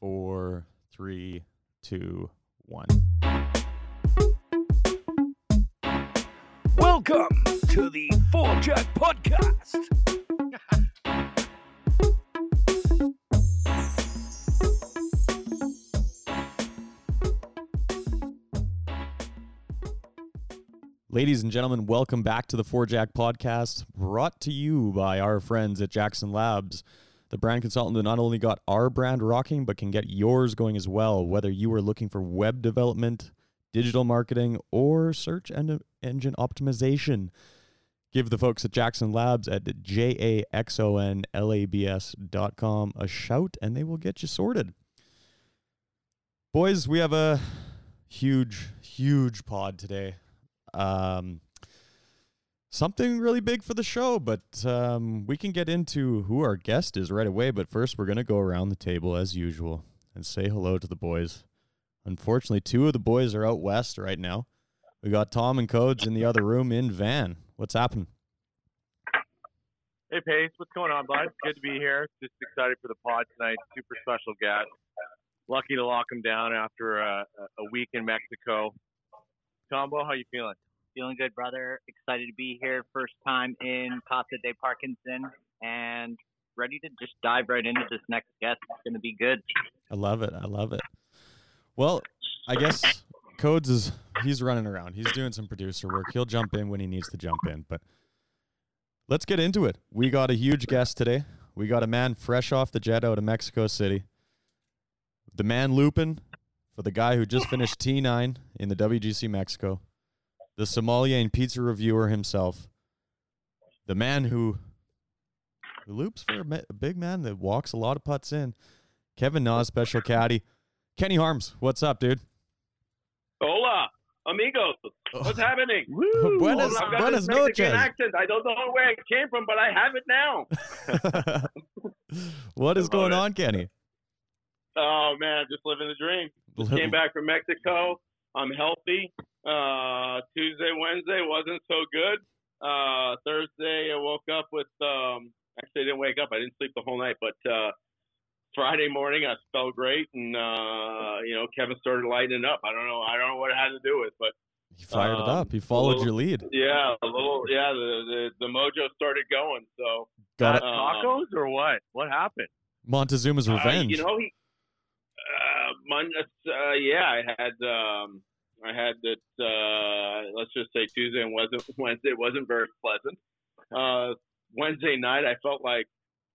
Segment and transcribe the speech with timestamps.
[0.00, 1.42] four, three,
[1.82, 2.30] two,
[2.66, 2.86] one.
[6.76, 9.74] Welcome to the Four Jack Podcast.
[21.10, 25.40] Ladies and gentlemen, welcome back to the Four Jack Podcast, brought to you by our
[25.40, 26.84] friends at Jackson Labs,
[27.30, 30.76] the brand consultant that not only got our brand rocking, but can get yours going
[30.76, 31.26] as well.
[31.26, 33.30] Whether you are looking for web development,
[33.72, 37.28] digital marketing, or search en- engine optimization,
[38.12, 41.86] give the folks at Jackson Labs at J A X O N L A B
[41.86, 44.72] S dot com a shout, and they will get you sorted.
[46.52, 47.40] Boys, we have a
[48.08, 50.14] huge, huge pod today
[50.74, 51.40] um,
[52.70, 56.96] something really big for the show, but um, we can get into who our guest
[56.96, 57.50] is right away.
[57.50, 60.86] But first, we're going to go around the table as usual and say hello to
[60.86, 61.44] the boys.
[62.04, 64.46] Unfortunately, two of the boys are out west right now.
[65.02, 67.36] We got Tom and Codes in the other room in Van.
[67.56, 68.08] What's happening?
[70.10, 71.28] Hey Pace, what's going on, bud?
[71.44, 72.08] Good to be here.
[72.22, 73.56] Just excited for the pod tonight.
[73.76, 74.70] Super special guest.
[75.48, 77.26] Lucky to lock him down after a,
[77.58, 78.72] a week in Mexico.
[79.70, 80.54] Tombo, how you feeling?
[80.94, 81.80] Feeling good, brother.
[81.86, 82.84] Excited to be here.
[82.92, 85.30] First time in Casa de Parkinson
[85.62, 86.18] and
[86.56, 88.58] ready to just dive right into this next guest.
[88.70, 89.40] It's going to be good.
[89.90, 90.32] I love it.
[90.34, 90.80] I love it.
[91.76, 92.02] Well,
[92.48, 92.82] I guess
[93.38, 93.92] Codes is
[94.24, 94.94] he's running around.
[94.94, 96.06] He's doing some producer work.
[96.12, 97.80] He'll jump in when he needs to jump in, but
[99.08, 99.78] let's get into it.
[99.92, 101.24] We got a huge guest today.
[101.54, 104.04] We got a man fresh off the jet out of Mexico City.
[105.34, 106.20] The man Lupin
[106.74, 109.80] for the guy who just finished T9 in the WGC Mexico.
[110.58, 112.66] The sommelier and pizza reviewer himself.
[113.86, 114.58] The man who
[115.86, 118.54] who loops for a, a big man that walks a lot of putts in.
[119.16, 120.42] Kevin Na's, special caddy.
[120.96, 122.18] Kenny Harms, what's up, dude?
[123.40, 123.88] Hola,
[124.26, 124.74] amigos.
[125.14, 125.22] Oh.
[125.22, 125.86] What's happening?
[126.38, 127.72] Buenas, I've got buenas noches.
[127.72, 128.16] accent.
[128.18, 130.46] I don't know where it came from, but I have it now.
[132.54, 133.16] what is going it.
[133.16, 133.68] on, Kenny?
[134.76, 136.30] Oh man, I'm just living the dream.
[136.58, 138.00] Just came back from Mexico.
[138.34, 139.12] I'm healthy.
[139.46, 142.18] Uh, Tuesday, Wednesday wasn't so good.
[142.60, 144.66] Uh, Thursday, I woke up with.
[144.82, 146.30] Um, actually, I didn't wake up.
[146.32, 147.70] I didn't sleep the whole night, but uh,
[148.54, 152.60] Friday morning I felt great, and uh, you know Kevin started lighting up.
[152.64, 153.02] I don't know.
[153.02, 154.32] I don't know what it had to do with, but
[154.76, 155.52] He fired it Um, up.
[155.52, 156.42] He followed little- your lead.
[156.50, 157.44] yeah, a little.
[157.48, 159.64] Yeah, the the, the mojo started going.
[159.78, 160.62] So Got it.
[160.64, 161.80] Um, Tacos or what?
[161.92, 162.48] What happened?
[162.86, 163.90] Montezuma's Uh, revenge.
[163.92, 164.32] you know, he.
[165.18, 167.52] Uh, Mon- uh, yeah, I had.
[167.64, 168.22] Um,
[168.64, 169.22] I had that.
[169.38, 171.32] Uh, let's just say Tuesday and
[171.78, 173.18] Wednesday wasn't very pleasant.
[173.74, 174.14] Uh,
[174.56, 175.86] Wednesday night, I felt like,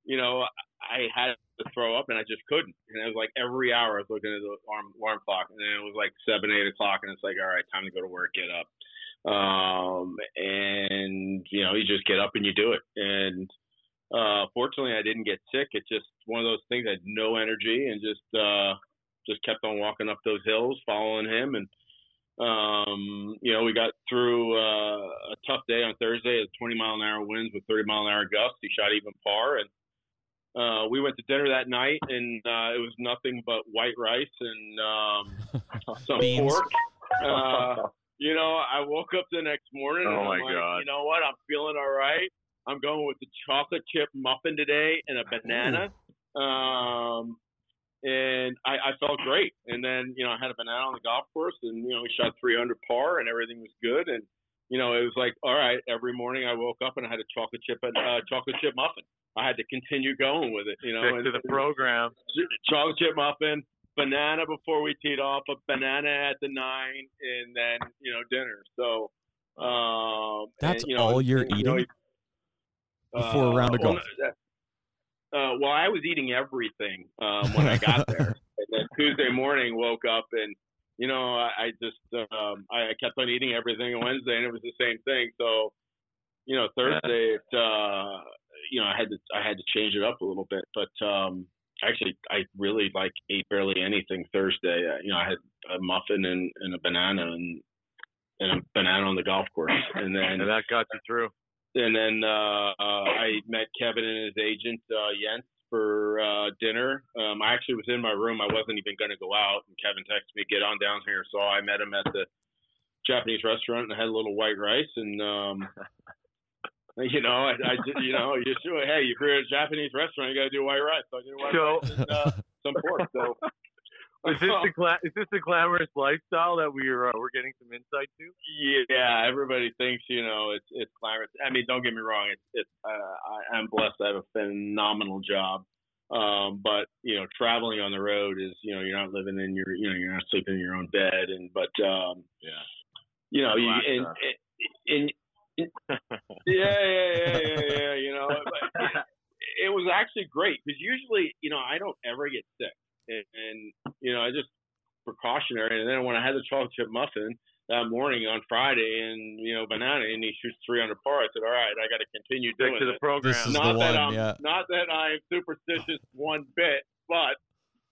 [0.06, 0.46] you know,
[0.82, 2.76] I had to throw up and I just couldn't.
[2.90, 5.60] And it was like every hour I was looking at the alarm, alarm clock, and
[5.60, 8.02] then it was like seven, eight o'clock, and it's like, all right, time to go
[8.02, 8.68] to work, get up.
[9.24, 12.84] Um, and you know, you just get up and you do it.
[12.98, 13.50] And
[14.14, 15.70] uh, fortunately, I didn't get sick.
[15.72, 16.86] It's just one of those things.
[16.88, 18.76] I had no energy and just uh,
[19.28, 21.68] just kept on walking up those hills, following him, and
[22.40, 26.42] um, you know, we got through uh, a tough day on Thursday.
[26.42, 28.58] At 20 mile an hour winds with 30 mile an hour gusts.
[28.62, 29.70] He shot even par, and
[30.56, 34.28] uh, we went to dinner that night, and uh, it was nothing but white rice
[34.40, 35.64] and um,
[36.08, 36.72] some pork.
[37.24, 37.76] Uh,
[38.18, 40.78] you know, I woke up the next morning and Oh, I'm my like, God.
[40.80, 41.24] you know what?
[41.24, 42.30] I'm feeling all right.
[42.68, 45.90] I'm going with the chocolate chip muffin today and a banana.
[46.36, 47.38] Um,
[48.04, 49.54] and I, I felt great.
[49.68, 52.02] And then, you know, I had a banana on the golf course and, you know,
[52.02, 54.08] we shot 300 par and everything was good.
[54.08, 54.24] And,
[54.70, 57.20] you know, it was like, all right, every morning I woke up and I had
[57.20, 59.04] a chocolate chip, uh, chocolate chip muffin.
[59.36, 61.02] I had to continue going with it, you know.
[61.02, 62.12] Stick to the program.
[62.70, 63.64] chocolate chip muffin,
[63.98, 68.62] banana before we teed off, a banana at the nine, and then you know dinner.
[68.78, 69.10] So
[69.58, 71.88] um, That's and, you know, all you're and, you know, eating
[73.14, 74.34] before a round of well, golf.
[75.34, 79.76] Uh, well, I was eating everything um, when I got there, and then Tuesday morning
[79.76, 80.56] woke up and
[80.98, 84.46] you know I, I just um, I, I kept on eating everything on Wednesday, and
[84.46, 85.32] it was the same thing.
[85.40, 85.74] So
[86.46, 88.22] you know Thursday, it, uh,
[88.72, 91.06] you know I had to I had to change it up a little bit, but
[91.06, 91.48] um,
[91.84, 94.88] actually I really like ate barely anything Thursday.
[94.88, 95.38] Uh, you know I had
[95.76, 97.62] a muffin and, and a banana and
[98.40, 101.30] and a banana on the golf course, and then And that got you through.
[101.76, 107.04] And then uh, uh, I met Kevin and his agent uh, Jens for uh, dinner.
[107.18, 108.42] Um, I actually was in my room.
[108.42, 111.24] I wasn't even going to go out, and Kevin texted me, "Get on down here."
[111.32, 112.26] So I met him at the
[113.06, 115.68] Japanese restaurant and had a little white rice and um,
[116.98, 119.90] You know, I, I just, you know, you sure, hey, if you're at a Japanese
[119.96, 121.02] restaurant, you got to do white rice.
[121.10, 121.92] So I did white So- rice.
[121.98, 122.32] And, uh,
[122.64, 123.10] some pork.
[123.16, 123.36] So
[124.26, 127.74] Is this the gla- is this the glamorous lifestyle that we're uh, we're getting some
[127.74, 128.32] insight to?
[128.90, 131.30] yeah, everybody thinks you know it's it's glamorous.
[131.46, 132.30] I mean, don't get me wrong.
[132.32, 133.96] It's it's uh, I, I'm blessed.
[134.02, 135.64] I have a phenomenal job.
[136.12, 139.56] Um, but you know, traveling on the road is you know you're not living in
[139.56, 142.52] your you know you're not sleeping in your own bed and but um, Yeah.
[143.32, 144.06] you know you Relax, and,
[144.88, 145.12] and,
[145.58, 145.70] and
[146.46, 148.92] yeah yeah yeah yeah yeah you know but
[149.64, 152.74] it was actually great because usually you know I don't ever get sick
[153.08, 153.58] and, and
[154.02, 154.50] you know I just
[155.06, 157.36] precautionary and then when I had the chocolate chip muffin
[157.70, 161.44] that morning on Friday and you know banana and he shoots 300 par I said
[161.44, 163.34] all right I got to continue Stick doing to the this program.
[163.34, 164.34] This is not the that one, I'm yeah.
[164.40, 167.36] not that I'm superstitious one bit, but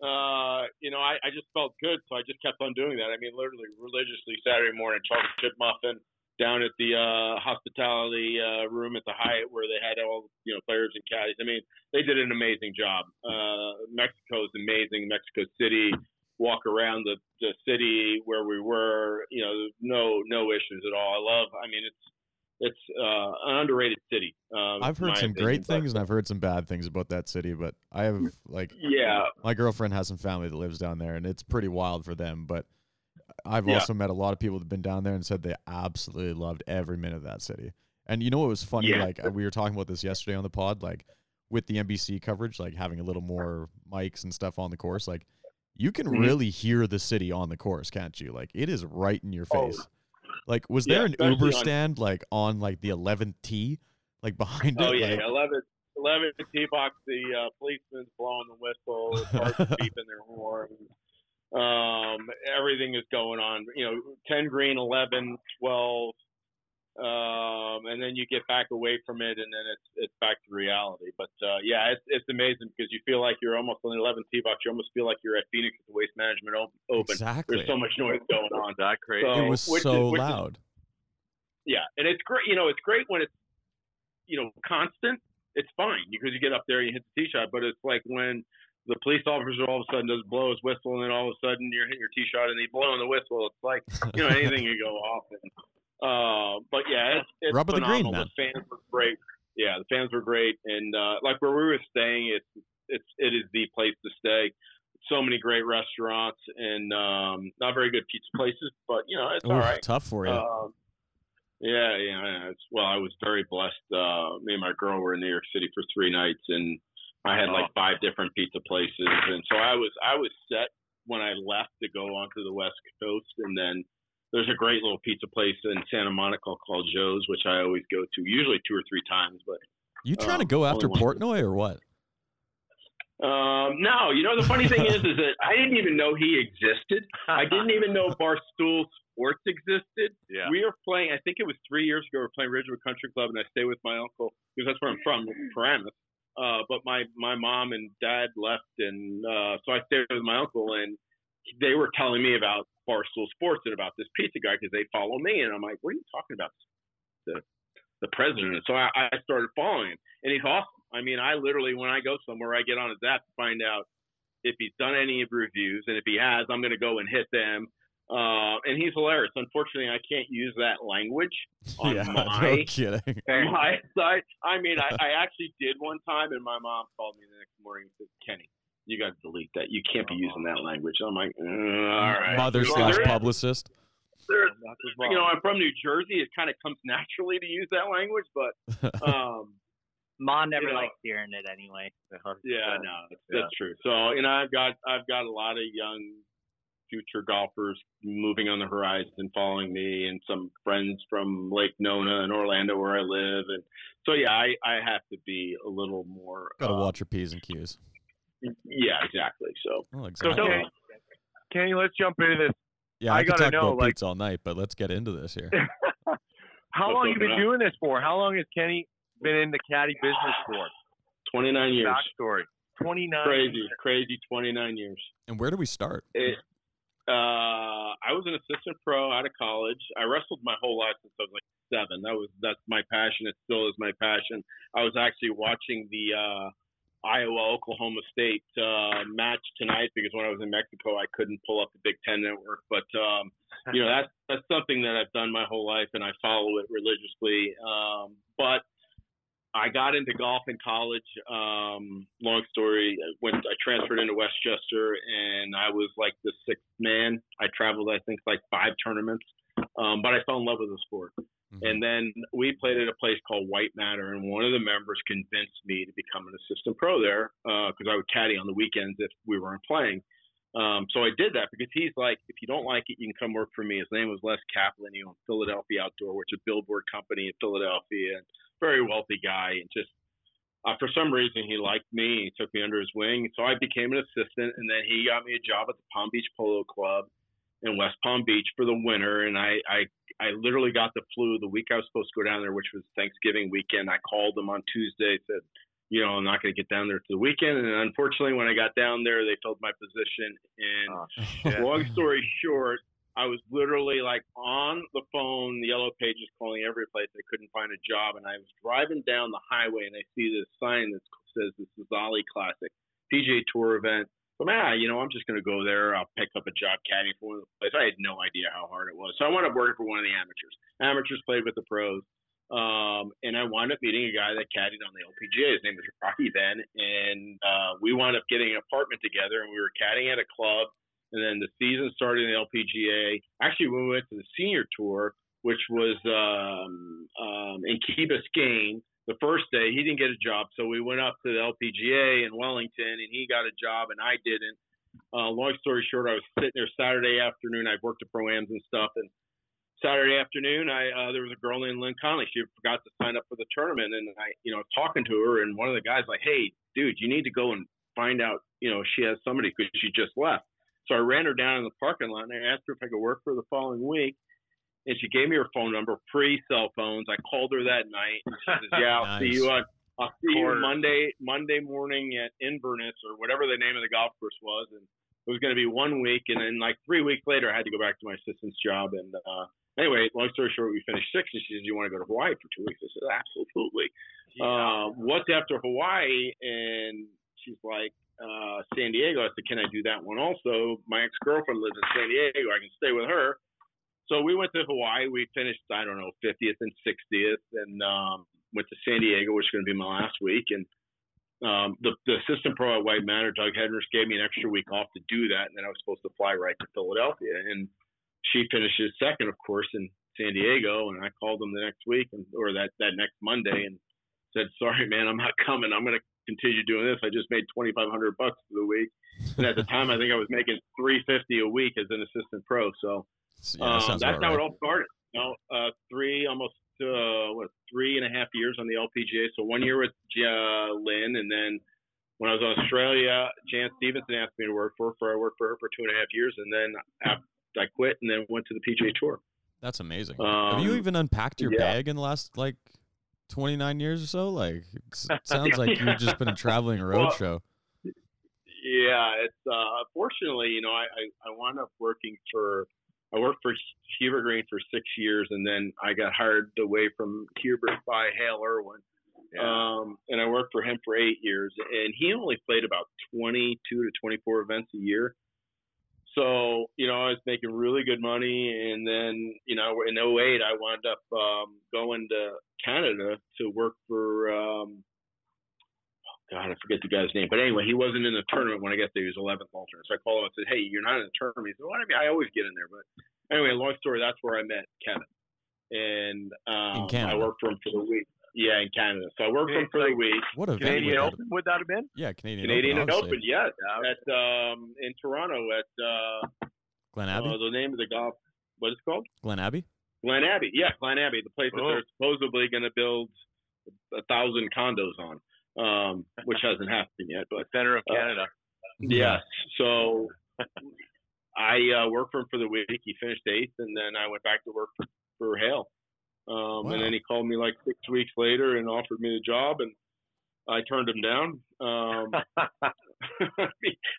[0.02, 3.14] uh, you know, I, I just felt good, so I just kept on doing that.
[3.14, 6.02] I mean, literally religiously Saturday morning, chocolate chip muffin
[6.40, 10.54] down at the uh, hospitality uh, room at the Hyatt where they had all you
[10.54, 11.36] know players and caddies.
[11.42, 11.62] I mean,
[11.94, 13.06] they did an amazing job.
[13.24, 15.08] Uh, Mexico is amazing.
[15.08, 15.92] Mexico City.
[16.40, 21.14] Walk around the, the city where we were, you know, no no issues at all.
[21.14, 21.50] I love.
[21.54, 21.96] I mean, it's
[22.62, 24.36] it's uh, an underrated city.
[24.52, 27.10] Uh, I've heard some opinion, great but- things and I've heard some bad things about
[27.10, 30.98] that city, but I have like Yeah, my girlfriend has some family that lives down
[30.98, 32.66] there and it's pretty wild for them, but
[33.46, 33.76] I've Yeah.
[33.76, 36.64] also met a lot of people that've been down there and said they absolutely loved
[36.68, 37.72] every minute of that city.
[38.08, 38.90] And you know what was funny?
[38.90, 39.04] Yeah.
[39.04, 41.06] Like uh, we were talking about this yesterday on the pod, like
[41.50, 45.08] with the NBC coverage, like having a little more mics and stuff on the course,
[45.08, 45.26] like
[45.78, 46.20] you can Mhm.
[46.20, 48.32] really hear the city on the course, can't you?
[48.32, 49.68] Like it is right in your Oh.
[49.68, 49.88] face.
[50.48, 53.80] Like was Yeah, there an Uber on- stand like on like the 11th tee,
[54.24, 54.88] like behind Oh it?
[54.90, 55.62] Oh yeah, Like, 11,
[55.98, 56.96] 11 tee box.
[57.06, 59.12] The uh, policeman's blowing the whistle.
[59.12, 60.72] The beeping their horns.
[61.54, 63.66] Um, everything is going on.
[63.76, 66.14] You know, ten green, 11, 12,
[67.00, 70.54] um, and then you get back away from it, and then it's it's back to
[70.54, 71.06] reality.
[71.18, 74.24] But uh, yeah, it's it's amazing because you feel like you're almost on the 11
[74.32, 74.60] tee box.
[74.66, 77.14] You almost feel like you're at Phoenix at the Waste Management Op- Open.
[77.14, 77.58] exactly.
[77.58, 78.76] There's so much noise going on.
[78.78, 79.26] That crazy.
[79.26, 80.58] So- it was which is- so which is loud.
[81.66, 82.48] yeah, and it's great.
[82.48, 83.34] You know, it's great when it's
[84.28, 85.20] you know constant.
[85.56, 87.50] It's fine because you get up there and you hit the tee shot.
[87.52, 88.44] But it's like when
[88.88, 91.36] the police officer all of a sudden does blow his whistle, and then all of
[91.36, 93.48] a sudden you're hitting your tee shot and he's blowing the whistle.
[93.48, 93.84] It's like
[94.16, 95.26] you know anything can go off.
[95.30, 95.52] And,
[96.02, 98.26] uh, but yeah, it's, it's Rub of the green, phenomenal.
[98.36, 99.18] The fans were great.
[99.56, 103.34] Yeah, the fans were great, and uh, like where we were staying, it's it's it
[103.34, 104.52] is the place to stay.
[105.10, 109.46] So many great restaurants and um, not very good pizza places, but you know it's
[109.46, 109.82] Ooh, all right.
[109.82, 110.34] Tough for you.
[110.34, 110.74] Um,
[111.60, 112.24] yeah, yeah.
[112.26, 113.76] yeah, It's, well, I was very blessed.
[113.94, 116.80] Uh, me and my girl were in New York City for three nights, and
[117.26, 120.70] I had like five different pizza places, and so I was I was set
[121.06, 123.84] when I left to go onto the West Coast, and then
[124.34, 128.02] there's a great little pizza place in Santa Monica called Joe's, which I always go
[128.02, 129.58] to, usually two or three times, but
[130.04, 130.90] you trying to um, go only after.
[130.90, 131.78] Portnoy or what?
[133.22, 136.42] Um, no, you know the funny thing is, is that I didn't even know he
[136.42, 137.06] existed.
[137.28, 140.18] I didn't even know Barstool Sports existed.
[140.28, 140.50] Yeah.
[140.50, 141.12] We were playing.
[141.12, 142.20] I think it was three years ago.
[142.20, 144.90] We were playing Ridgewood Country Club, and I stayed with my uncle because that's where
[144.90, 145.94] I'm from, Paramus.
[146.38, 150.38] Uh, but my my mom and dad left, and uh, so I stayed with my
[150.38, 150.98] uncle, and
[151.60, 155.20] they were telling me about Barstool Sports and about this pizza guy because they follow
[155.20, 156.52] me, and I'm like, what are you talking about?
[157.26, 157.42] The
[158.02, 158.56] the president.
[158.56, 160.82] And so I, I started following him, and he's awesome.
[160.94, 163.62] I mean, I literally when I go somewhere, I get on his app to find
[163.62, 163.88] out
[164.44, 167.28] if he's done any reviews, and if he has, I'm going to go and hit
[167.32, 167.68] them.
[168.12, 169.32] Uh, and he's hilarious.
[169.38, 171.32] Unfortunately, I can't use that language
[171.80, 172.26] on yeah, my
[172.58, 173.00] no kidding.
[173.52, 174.24] my side.
[174.44, 177.54] I mean, I, I actually did one time, and my mom called me the next
[177.64, 178.50] morning and said, "Kenny,
[178.86, 179.70] you got to delete that.
[179.72, 183.70] You can't be using that language." I'm like, uh, "All right." Mother Well, slash publicist.
[184.28, 184.52] there's-
[185.00, 186.22] you know, I'm from New Jersey.
[186.22, 188.54] It kind of comes naturally to use that language, but
[189.08, 189.56] um,
[190.20, 191.92] Ma never You know- likes hearing it anyway.
[192.44, 193.42] yeah, no, that's, Yeah.
[193.42, 193.74] that's true.
[193.84, 196.12] So, you know, I've got I've got a lot of young
[196.92, 202.32] future golfers moving on the horizon, following me, and some friends from Lake Nona and
[202.32, 203.64] Orlando where I live, and
[204.06, 206.50] so yeah, I I have to be a little more.
[206.60, 207.78] Gotta uh, watch your P's and Q's.
[208.66, 209.52] Yeah, exactly.
[209.66, 210.34] So, Oh, So.
[210.34, 210.64] Kenny,
[211.54, 212.52] Kenny, let's jump into this.
[213.00, 214.92] yeah, I I, could gotta talk know, about like- pizza all night, but let's get
[214.92, 215.50] into this here.
[216.74, 217.38] How Let's long you been up.
[217.38, 218.00] doing this for?
[218.00, 218.88] How long has Kenny
[219.22, 220.66] been in the caddy business for?
[221.34, 221.88] 29 years.
[221.88, 222.44] Backstory.
[222.82, 223.24] 29.
[223.26, 224.98] Crazy, crazy 29 years.
[225.28, 226.06] And where do we start?
[226.14, 226.38] It,
[227.08, 229.82] uh, I was an assistant pro out of college.
[229.98, 232.02] I wrestled my whole life since I was like seven.
[232.04, 233.28] That was that's my passion.
[233.28, 234.44] It still is my passion.
[234.76, 236.48] I was actually watching the uh,
[237.04, 241.62] Iowa Oklahoma State uh, match tonight because when I was in Mexico, I couldn't pull
[241.62, 242.62] up the Big Ten network.
[242.70, 243.32] But um,
[243.74, 246.68] you know that's that's something that I've done my whole life, and I follow it
[246.70, 247.56] religiously.
[247.60, 248.62] Um, but
[249.54, 251.04] I got into golf in college.
[251.30, 252.98] Um, long story.
[253.02, 253.36] I went.
[253.38, 257.22] I transferred into Westchester, and I was like the sixth man.
[257.40, 259.26] I traveled, I think, like five tournaments.
[259.78, 261.12] Um, but I fell in love with the sport.
[261.54, 261.70] Mhm.
[261.70, 265.00] And then we played at a place called White Matter, and one of the members
[265.06, 268.98] convinced me to become an assistant pro there because I would caddy on the weekends
[269.00, 270.02] if we weren't playing.
[270.54, 273.16] Um, so I did that because he's like, if you don't like it, you can
[273.16, 273.80] come work for me.
[273.80, 274.94] His name was Les Kaplan.
[274.94, 278.26] He owned Philadelphia Outdoor, which is a billboard company in Philadelphia, and
[278.62, 279.60] very wealthy guy.
[279.60, 279.90] And just
[280.66, 282.30] uh, for some reason, he liked me.
[282.30, 283.30] He took me under his wing.
[283.36, 286.10] So I became an assistant, and then he got me a job at the Palm
[286.14, 287.06] Beach Polo Club
[287.64, 289.26] in West Palm Beach for the winter.
[289.26, 289.86] And I, I,
[290.22, 292.70] I literally got the flu the week I was supposed to go down there, which
[292.74, 293.90] was Thanksgiving weekend.
[293.90, 295.42] I called them on Tuesday, said,
[295.90, 297.58] you know, I'm not going to get down there to the weekend.
[297.58, 300.38] And unfortunately, when I got down there, they filled my position.
[300.58, 302.80] And Oh, long story short,
[303.18, 307.12] I was literally like on the phone, the yellow pages calling every place.
[307.16, 308.16] I couldn't find a job.
[308.16, 311.04] And I was driving down the highway and I see this sign that
[311.36, 312.72] says this is Ollie Classic,
[313.12, 314.08] PGA Tour event.
[314.40, 315.94] So, man, you know, I'm just going to go there.
[315.94, 317.78] I'll pick up a job caddying for one of the places.
[317.78, 319.14] I had no idea how hard it was.
[319.20, 320.56] So I wound up working for one of the amateurs.
[320.82, 322.02] Amateurs played with the pros.
[322.52, 325.56] Um, and I wound up meeting a guy that caddied on the LPGA.
[325.56, 329.56] His name was Rocky then, and uh, we wound up getting an apartment together, and
[329.56, 330.68] we were caddying at a club.
[331.14, 333.22] And then the season started in the LPGA.
[333.42, 338.82] Actually, when we went to the senior tour, which was um, um, in Key Biscayne,
[339.08, 342.26] the first day he didn't get a job, so we went up to the LPGA
[342.26, 344.58] in Wellington, and he got a job, and I didn't.
[345.14, 347.66] Uh, long story short, I was sitting there Saturday afternoon.
[347.66, 349.10] I worked at pro-ams and stuff, and
[349.82, 352.26] Saturday afternoon, I uh, there was a girl named Lynn Conley.
[352.32, 355.42] She forgot to sign up for the tournament, and I, you know, talking to her,
[355.42, 357.66] and one of the guys like, "Hey, dude, you need to go and
[357.96, 360.46] find out, you know, she has somebody because she just left."
[360.88, 362.88] So I ran her down in the parking lot, and I asked her if I
[362.88, 364.16] could work for her the following week,
[364.86, 367.06] and she gave me her phone number, pre cell phones.
[367.10, 369.64] I called her that night, and she says, "Yeah, I'll see you on."
[370.00, 370.56] I'll see you.
[370.60, 374.82] Monday Monday morning at Inverness or whatever the name of the golf course was, and
[374.82, 377.66] it was going to be one week, and then like three weeks later, I had
[377.66, 378.94] to go back to my assistant's job.
[378.94, 379.46] And uh,
[379.78, 382.08] anyway, long story short, we finished six, and she said, "You want to go to
[382.10, 383.94] Hawaii for two weeks?" I said, "Absolutely."
[384.42, 386.32] Uh, what's after Hawaii?
[386.42, 387.06] And
[387.44, 391.12] she's like, uh, "San Diego." I said, "Can I do that one also?" My ex
[391.24, 392.50] girlfriend lives in San Diego.
[392.54, 393.38] I can stay with her.
[394.08, 395.08] So we went to Hawaii.
[395.08, 399.46] We finished, I don't know, 50th and 60th, and um, went to San Diego, which
[399.46, 400.46] is going to be my last week.
[400.52, 400.66] And
[401.48, 404.72] um, the, the assistant pro at White Matter, Doug Hedrish, gave me an extra week
[404.72, 407.34] off to do that, and then I was supposed to fly right to Philadelphia.
[407.50, 407.68] And
[408.34, 410.90] she finishes second, of course, in San Diego.
[410.90, 413.80] And I called them the next week, and or that that next Monday, and
[414.36, 415.72] said, "Sorry, man, I'm not coming.
[415.74, 416.98] I'm going to continue doing this.
[417.04, 418.90] I just made 2,500 bucks for the week."
[419.38, 422.44] And at the time, I think I was making 350 a week as an assistant
[422.46, 422.72] pro.
[422.82, 423.06] So
[423.58, 424.34] Yeah, that um, that's how right.
[424.34, 424.88] it all started.
[425.14, 429.28] You know, uh, three almost uh, what three and a half years on the LPGA.
[429.36, 431.60] So one year with uh, Lynn, and then
[432.18, 434.94] when I was in Australia, Jan Stephenson asked me to work for her.
[435.00, 436.74] For I worked for her for two and a half years, and then
[437.58, 439.20] I quit, and then went to the PGA Tour.
[439.62, 440.16] That's amazing.
[440.20, 441.60] Have you Um, even unpacked your yeah.
[441.60, 442.56] bag in the last like
[443.32, 444.30] 29 years or so?
[444.30, 447.40] Like, it sounds like you've just been traveling a Well, roadshow.
[447.84, 452.68] Yeah, it's uh, fortunately, you know, I, I I wound up working for
[453.14, 453.54] I worked for
[454.00, 458.42] Hubert Green for six years, and then I got hired away from Hubert by Hale
[458.46, 458.80] Irwin.
[459.40, 463.84] Um, and I worked for him for eight years, and he only played about 22
[463.84, 465.16] to 24 events a year.
[466.16, 468.72] So, you know, I was making really good money.
[468.72, 472.32] And then, you know, in 08, I wound up um, going to
[472.64, 477.28] Canada to work for, um, oh God, I forget the guy's name.
[477.30, 479.04] But anyway, he wasn't in the tournament when I got there.
[479.04, 479.88] He was 11th alternate.
[479.88, 481.48] So I called him and said, hey, you're not in the tournament.
[481.48, 482.68] He said, well, I, mean, I always get in there.
[482.68, 482.84] But
[483.32, 485.08] anyway, long story, that's where I met Kevin.
[485.72, 488.08] And um, I worked for him for the week.
[488.34, 489.08] Yeah, in Canada.
[489.18, 490.24] So I worked for him for the week.
[490.36, 491.90] What event Canadian would Open would that have been?
[491.96, 492.94] Yeah, Canadian, Canadian Open.
[492.94, 493.50] Open, yes,
[493.86, 496.48] at um in Toronto at uh,
[496.94, 497.28] Glen Abbey.
[497.28, 498.16] uh the name of the golf
[498.60, 499.06] what is it called?
[499.24, 499.66] Glen Abbey.
[500.06, 500.52] Glen Abbey.
[500.54, 501.68] Yeah, Glen Abbey, the place that Oh.
[501.70, 503.10] they're supposedly going to build
[503.94, 505.20] a thousand condos on,
[505.58, 507.26] um, which hasn't happened yet.
[507.30, 508.26] But Center of Uh, Canada.
[508.80, 509.22] yes,
[509.58, 510.08] so
[511.38, 512.68] I uh, worked for him for the week.
[512.84, 514.86] He finished eighth, and then I went back to work for,
[515.18, 515.70] for Hale.
[516.28, 516.72] Um, Wow.
[516.72, 519.72] And then he called me like six weeks later and offered me the job, and
[520.48, 521.40] I turned him down.
[521.60, 522.12] Um,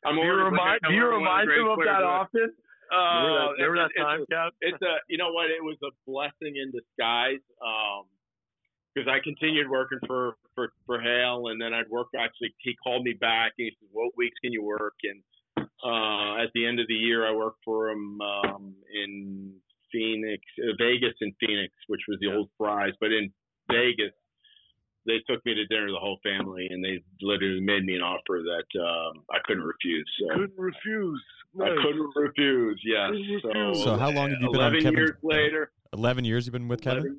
[0.05, 2.41] I'm do you already- remind, I'm do you remind him of that players often?
[2.41, 2.53] Remember
[2.93, 6.57] Uh, that- remember that it's- time, it's a you know what it was a blessing
[6.57, 8.05] in disguise um
[8.95, 13.03] because I continued working for for for Hale and then I'd work actually he called
[13.05, 15.23] me back and he said what weeks can you work and
[15.83, 19.55] uh at the end of the year I worked for him um in
[19.93, 23.31] Phoenix uh, Vegas and Phoenix which was the old Fry's but in
[23.71, 24.13] Vegas
[25.05, 28.39] they took me to dinner, the whole family, and they literally made me an offer
[28.41, 30.09] that um, I couldn't refuse.
[30.21, 31.21] So Couldn't refuse.
[31.61, 32.81] I couldn't refuse.
[32.87, 33.11] Yes.
[33.11, 33.83] Couldn't So, refuse.
[33.83, 35.73] So how long have you been on Eleven years later.
[35.93, 37.19] Eleven years you've been with Kevin.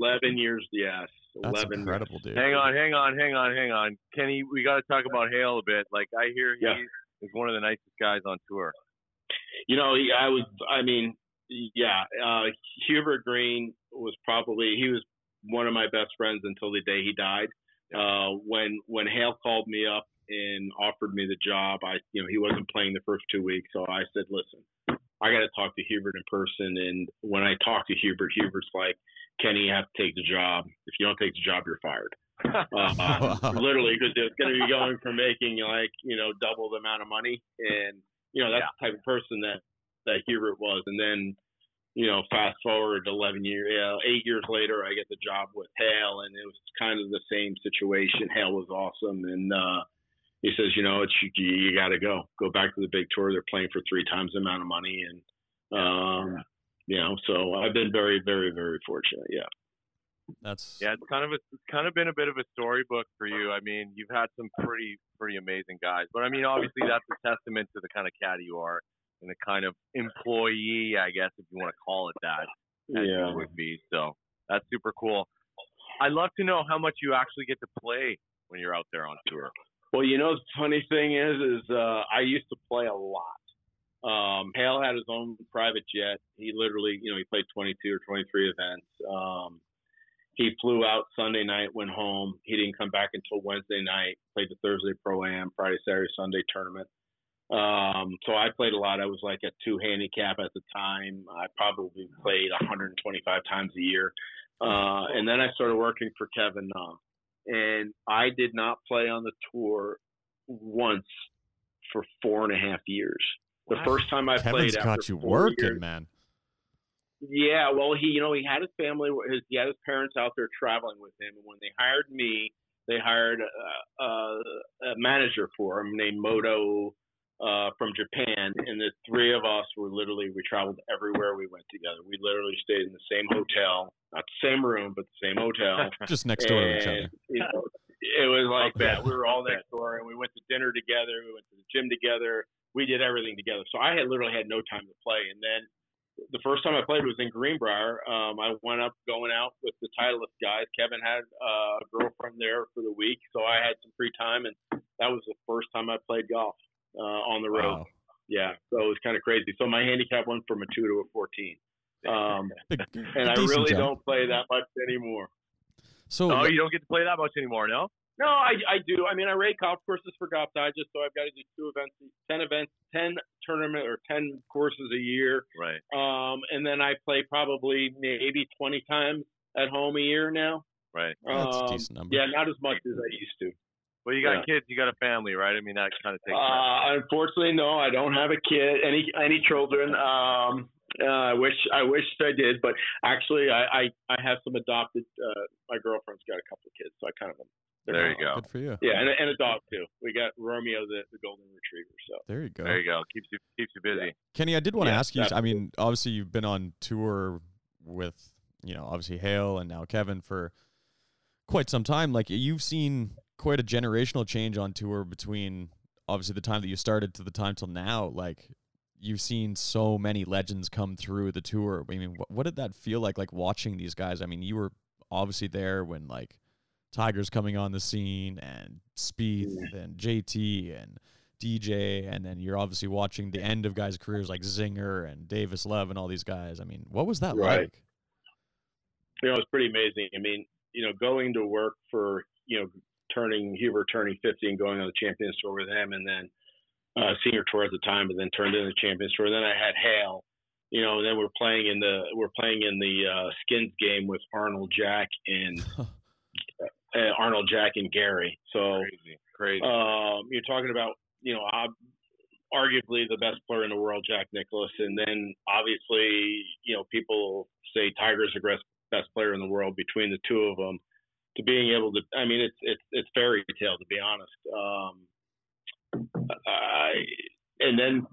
[0.00, 0.66] 11, 11 years.
[0.72, 1.04] Yes.
[1.42, 1.80] That's Eleven.
[1.80, 2.34] incredible, dude.
[2.34, 3.98] Hang on, hang on, hang on, hang on.
[4.14, 5.86] Kenny, we got to talk about Hale a bit.
[5.92, 6.78] Like I hear he Yeah.
[7.20, 8.72] is one of the nicest guys on tour.
[9.66, 10.44] You know, he, I was.
[10.66, 11.12] I mean,
[11.48, 12.04] yeah.
[12.24, 12.44] Uh,
[12.86, 15.02] Hubert Green was probably he was
[15.44, 17.48] one of my best friends until the day he died.
[17.94, 22.28] Uh, when when Hale called me up and offered me the job, I you know
[22.28, 24.60] he wasn't playing the first two weeks, so I said, listen,
[25.22, 26.76] I got to talk to Hubert in person.
[26.76, 28.96] And when I talked to Hubert, Hubert's like,
[29.40, 30.66] Kenny, you have to take the job.
[30.86, 32.14] If you don't take the job, you're fired.
[32.44, 33.38] Uh, Wow.
[33.54, 37.02] literally, because it's going to be going from making like you know double the amount
[37.02, 37.98] of money, and
[38.32, 39.58] you know that's the type of person that
[40.08, 40.82] that Hubert was.
[40.86, 41.36] And then
[41.98, 45.66] you know, fast forward 11 years, yeah, eight years later, I get the job with
[45.76, 48.30] Hale, and it was kind of the same situation.
[48.32, 49.82] Hale was awesome, and uh,
[50.42, 53.06] he says, you know, it's you, you got to go, go back to the big
[53.10, 53.32] tour.
[53.32, 55.18] They're playing for three times the amount of money, and
[55.74, 56.44] um,
[56.86, 59.26] you know, so I've been very, very, very fortunate.
[59.28, 59.50] Yeah.
[60.40, 63.06] That's Yeah, it's kind of a, it's kind of been a bit of a storybook
[63.18, 63.50] for you.
[63.50, 67.18] I mean, you've had some pretty pretty amazing guys, but I mean, obviously that's a
[67.26, 68.78] testament to the kind of caddy you are
[69.22, 72.46] and the kind of employee, I guess, if you want to call it that,
[72.96, 73.32] as Yeah.
[73.34, 73.80] would be.
[73.90, 74.16] So
[74.48, 75.28] that's super cool.
[76.00, 79.06] I'd love to know how much you actually get to play when you're out there
[79.06, 79.50] on tour.
[79.92, 83.24] Well, you know, the funny thing is, is uh, I used to play a lot.
[84.04, 86.18] Um, Hale had his own private jet.
[86.36, 88.86] He literally, you know, he played 22 or 23 events.
[89.10, 89.60] Um,
[90.34, 92.34] he flew out Sunday night, went home.
[92.44, 94.16] He didn't come back until Wednesday night.
[94.34, 96.86] Played the Thursday pro am, Friday, Saturday, Sunday tournament.
[97.50, 99.00] Um, so I played a lot.
[99.00, 101.24] I was like a two handicap at the time.
[101.30, 104.12] I probably played 125 times a year.
[104.60, 106.98] Uh, and then I started working for Kevin Num.
[107.46, 109.96] And I did not play on the tour
[110.46, 111.06] once
[111.92, 113.24] for four and a half years.
[113.68, 113.84] The Wow.
[113.84, 116.06] first time I Kevin's played got you working, years- man.
[117.20, 120.32] yeah, well, he, you know, he had his family, his, he had his parents out
[120.36, 122.52] there traveling with him, and when they hired me,
[122.86, 124.40] they hired a, a,
[124.92, 126.94] a manager for him named Moto
[127.40, 131.64] uh, from Japan, and the three of us were literally we traveled everywhere we went
[131.70, 132.02] together.
[132.02, 135.90] We literally stayed in the same hotel, not the same room, but the same hotel.
[136.06, 137.06] Just next door to each other.
[137.30, 137.62] you know,
[138.02, 138.90] it was like Okay.
[138.90, 139.04] that.
[139.04, 141.22] We were all next door, and we went to dinner together.
[141.26, 142.44] We went to the gym together.
[142.74, 143.62] We did everything together.
[143.70, 145.30] So I had literally had no time to play.
[145.30, 145.62] And then
[146.34, 148.02] the first time I played was in Greenbrier.
[148.10, 150.66] Um, I went up going out with the Titleist guys.
[150.78, 154.44] Kevin had uh, a girlfriend there for the week, so I had some free time,
[154.46, 154.54] and
[154.98, 156.56] that was the first time I played golf
[156.96, 157.78] uh, on the road.
[157.78, 157.86] Wow.
[158.28, 159.54] Yeah, so it was kind of crazy.
[159.58, 161.56] So my handicap went from a two to a fourteen.
[162.06, 163.78] Um, and I really jump.
[163.80, 165.28] don't play that much anymore.
[166.08, 167.88] So Oh, you don't get to play that much anymore, no?
[168.20, 169.06] No, I, I do.
[169.06, 171.70] I mean, I rate golf courses for Golf Digest, so I've got to do two
[171.74, 171.94] events,
[172.30, 173.14] ten events, ten
[173.46, 175.44] tournament or ten courses a year.
[175.58, 175.80] Right.
[175.94, 179.24] Um, and then I play probably maybe twenty times
[179.56, 180.64] at home a year now.
[180.94, 181.14] Right.
[181.24, 182.14] that's a Um, decent number.
[182.16, 183.52] Yeah, not as much as I used to.
[184.08, 184.54] Well, you got Yeah.
[184.56, 185.52] kids, you got a family, right?
[185.54, 186.32] I mean, that kind of takes.
[186.32, 189.92] Uh, unfortunately, no, I don't have a kid, any any children.
[189.94, 192.72] Um, uh, I wish I wish I did, but
[193.04, 195.04] actually, I I, I have some adopted.
[195.20, 197.44] Uh, my girlfriend's got a couple of kids, so I kind of
[197.84, 198.36] There you go.
[198.36, 198.78] Good for you.
[198.80, 199.84] Yeah, and, a- and a dog too.
[200.00, 201.92] We got Romeo, the, the golden retriever.
[202.08, 202.64] So There you go.
[202.64, 203.02] There you go.
[203.12, 204.14] Keeps you keeps you busy.
[204.32, 205.24] Kenny, I did want to Yeah, ask you.
[205.30, 207.42] I mean, obviously you've been on tour
[207.84, 210.52] with, you know, obviously Hale and now Kevin for
[211.46, 212.12] quite some time.
[212.14, 215.70] Like you've seen quite a generational change on tour between
[216.08, 218.06] obviously the time that you started to the time till now.
[218.06, 218.48] Like
[219.00, 221.84] you've seen so many legends come through the tour.
[221.88, 223.16] I mean, what, what did that feel like?
[223.16, 224.20] Like watching these guys.
[224.20, 224.72] I mean, you were
[225.10, 226.36] obviously there when like
[226.92, 230.98] Tiger's coming on the scene and Spieth and JT and
[231.40, 235.64] DJ, and then you're obviously watching the end of guys' careers like Zinger and Davis
[235.64, 236.58] Love and all these guys.
[236.58, 237.60] I mean, what was that Right.
[237.60, 237.82] like?
[239.22, 240.08] you know, it's pretty amazing.
[240.16, 242.66] I mean, you know, going to work for, you know,
[243.14, 246.30] turning Hubert turning 50 and going on the Champions Tour with him, and then
[246.96, 249.26] uh, senior tour at the time, and then turned into the Champions Tour.
[249.26, 250.24] And then I had Hale,
[250.70, 254.06] you know, and then we're playing in the we're playing in the uh, Skins game
[254.06, 255.64] with Arnold Jack and
[256.94, 258.38] uh, Arnold Jack and Gary.
[258.52, 259.18] So Crazy.
[259.34, 259.62] Crazy.
[259.62, 261.70] um, you're talking about, you know, ob-
[262.52, 267.48] arguably the best player in the world, Jack Nicklaus, and then obviously, you know, people
[267.74, 270.78] say Tiger's the best best player in the world between the two of them.
[271.38, 274.32] To being able to, I mean, it's it's it's fairy tale to be honest.
[274.52, 275.06] Um,
[276.46, 276.92] I
[277.60, 278.06] and then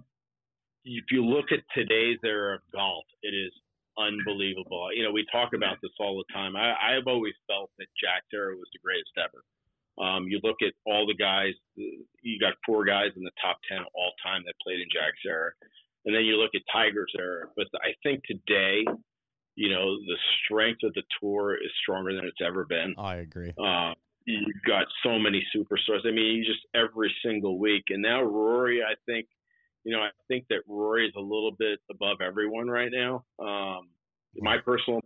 [0.85, 3.51] if you look at today's era of golf, it is
[3.97, 4.89] unbelievable.
[4.93, 6.55] You know, we talk about this all the time.
[6.55, 9.43] I, I've always felt that Jack's era was the greatest ever.
[9.97, 13.79] Um, you look at all the guys, you got four guys in the top 10
[13.79, 15.51] all time that played in Jack's era.
[16.05, 17.47] And then you look at Tiger's era.
[17.55, 18.85] But I think today,
[19.55, 22.93] you know, the strength of the tour is stronger than it's ever been.
[22.97, 23.53] I agree.
[23.57, 23.93] Uh,
[24.25, 26.05] you've got so many superstars.
[26.05, 27.85] I mean, you just every single week.
[27.89, 29.27] And now Rory, I think,
[29.83, 33.23] you know, I think that Rory is a little bit above everyone right now.
[33.39, 33.89] Um,
[34.37, 34.99] my personal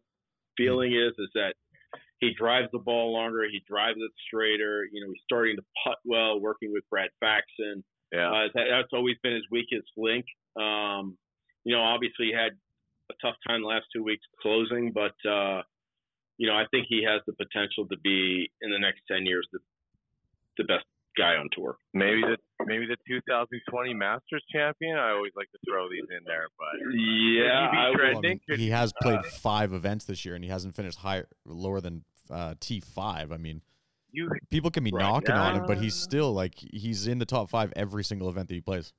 [0.57, 1.53] feeling is is that
[2.19, 4.87] he drives the ball longer, he drives it straighter.
[4.91, 7.83] You know, he's starting to putt well, working with Brad Faxon.
[8.11, 8.29] Yeah.
[8.29, 10.25] Uh, that, that's always been his weakest link.
[10.59, 11.17] Um,
[11.63, 12.53] you know, obviously he had
[13.09, 15.61] a tough time the last two weeks closing, but uh,
[16.37, 19.47] you know, I think he has the potential to be in the next ten years
[19.51, 19.59] the
[20.57, 20.85] the best
[21.17, 21.77] guy on tour.
[21.93, 24.97] Maybe the maybe the 2020 Masters champion.
[24.97, 28.39] I always like to throw these in there, but Yeah, he I- Well, I mean,
[28.47, 32.55] he has played five events this year, and he hasn't finished higher, lower than uh,
[32.59, 33.31] T five.
[33.31, 33.61] I mean,
[34.11, 35.01] you people can be Right.
[35.01, 38.47] knocking on him, but he's still like he's in the top five every single event
[38.49, 38.93] that he plays.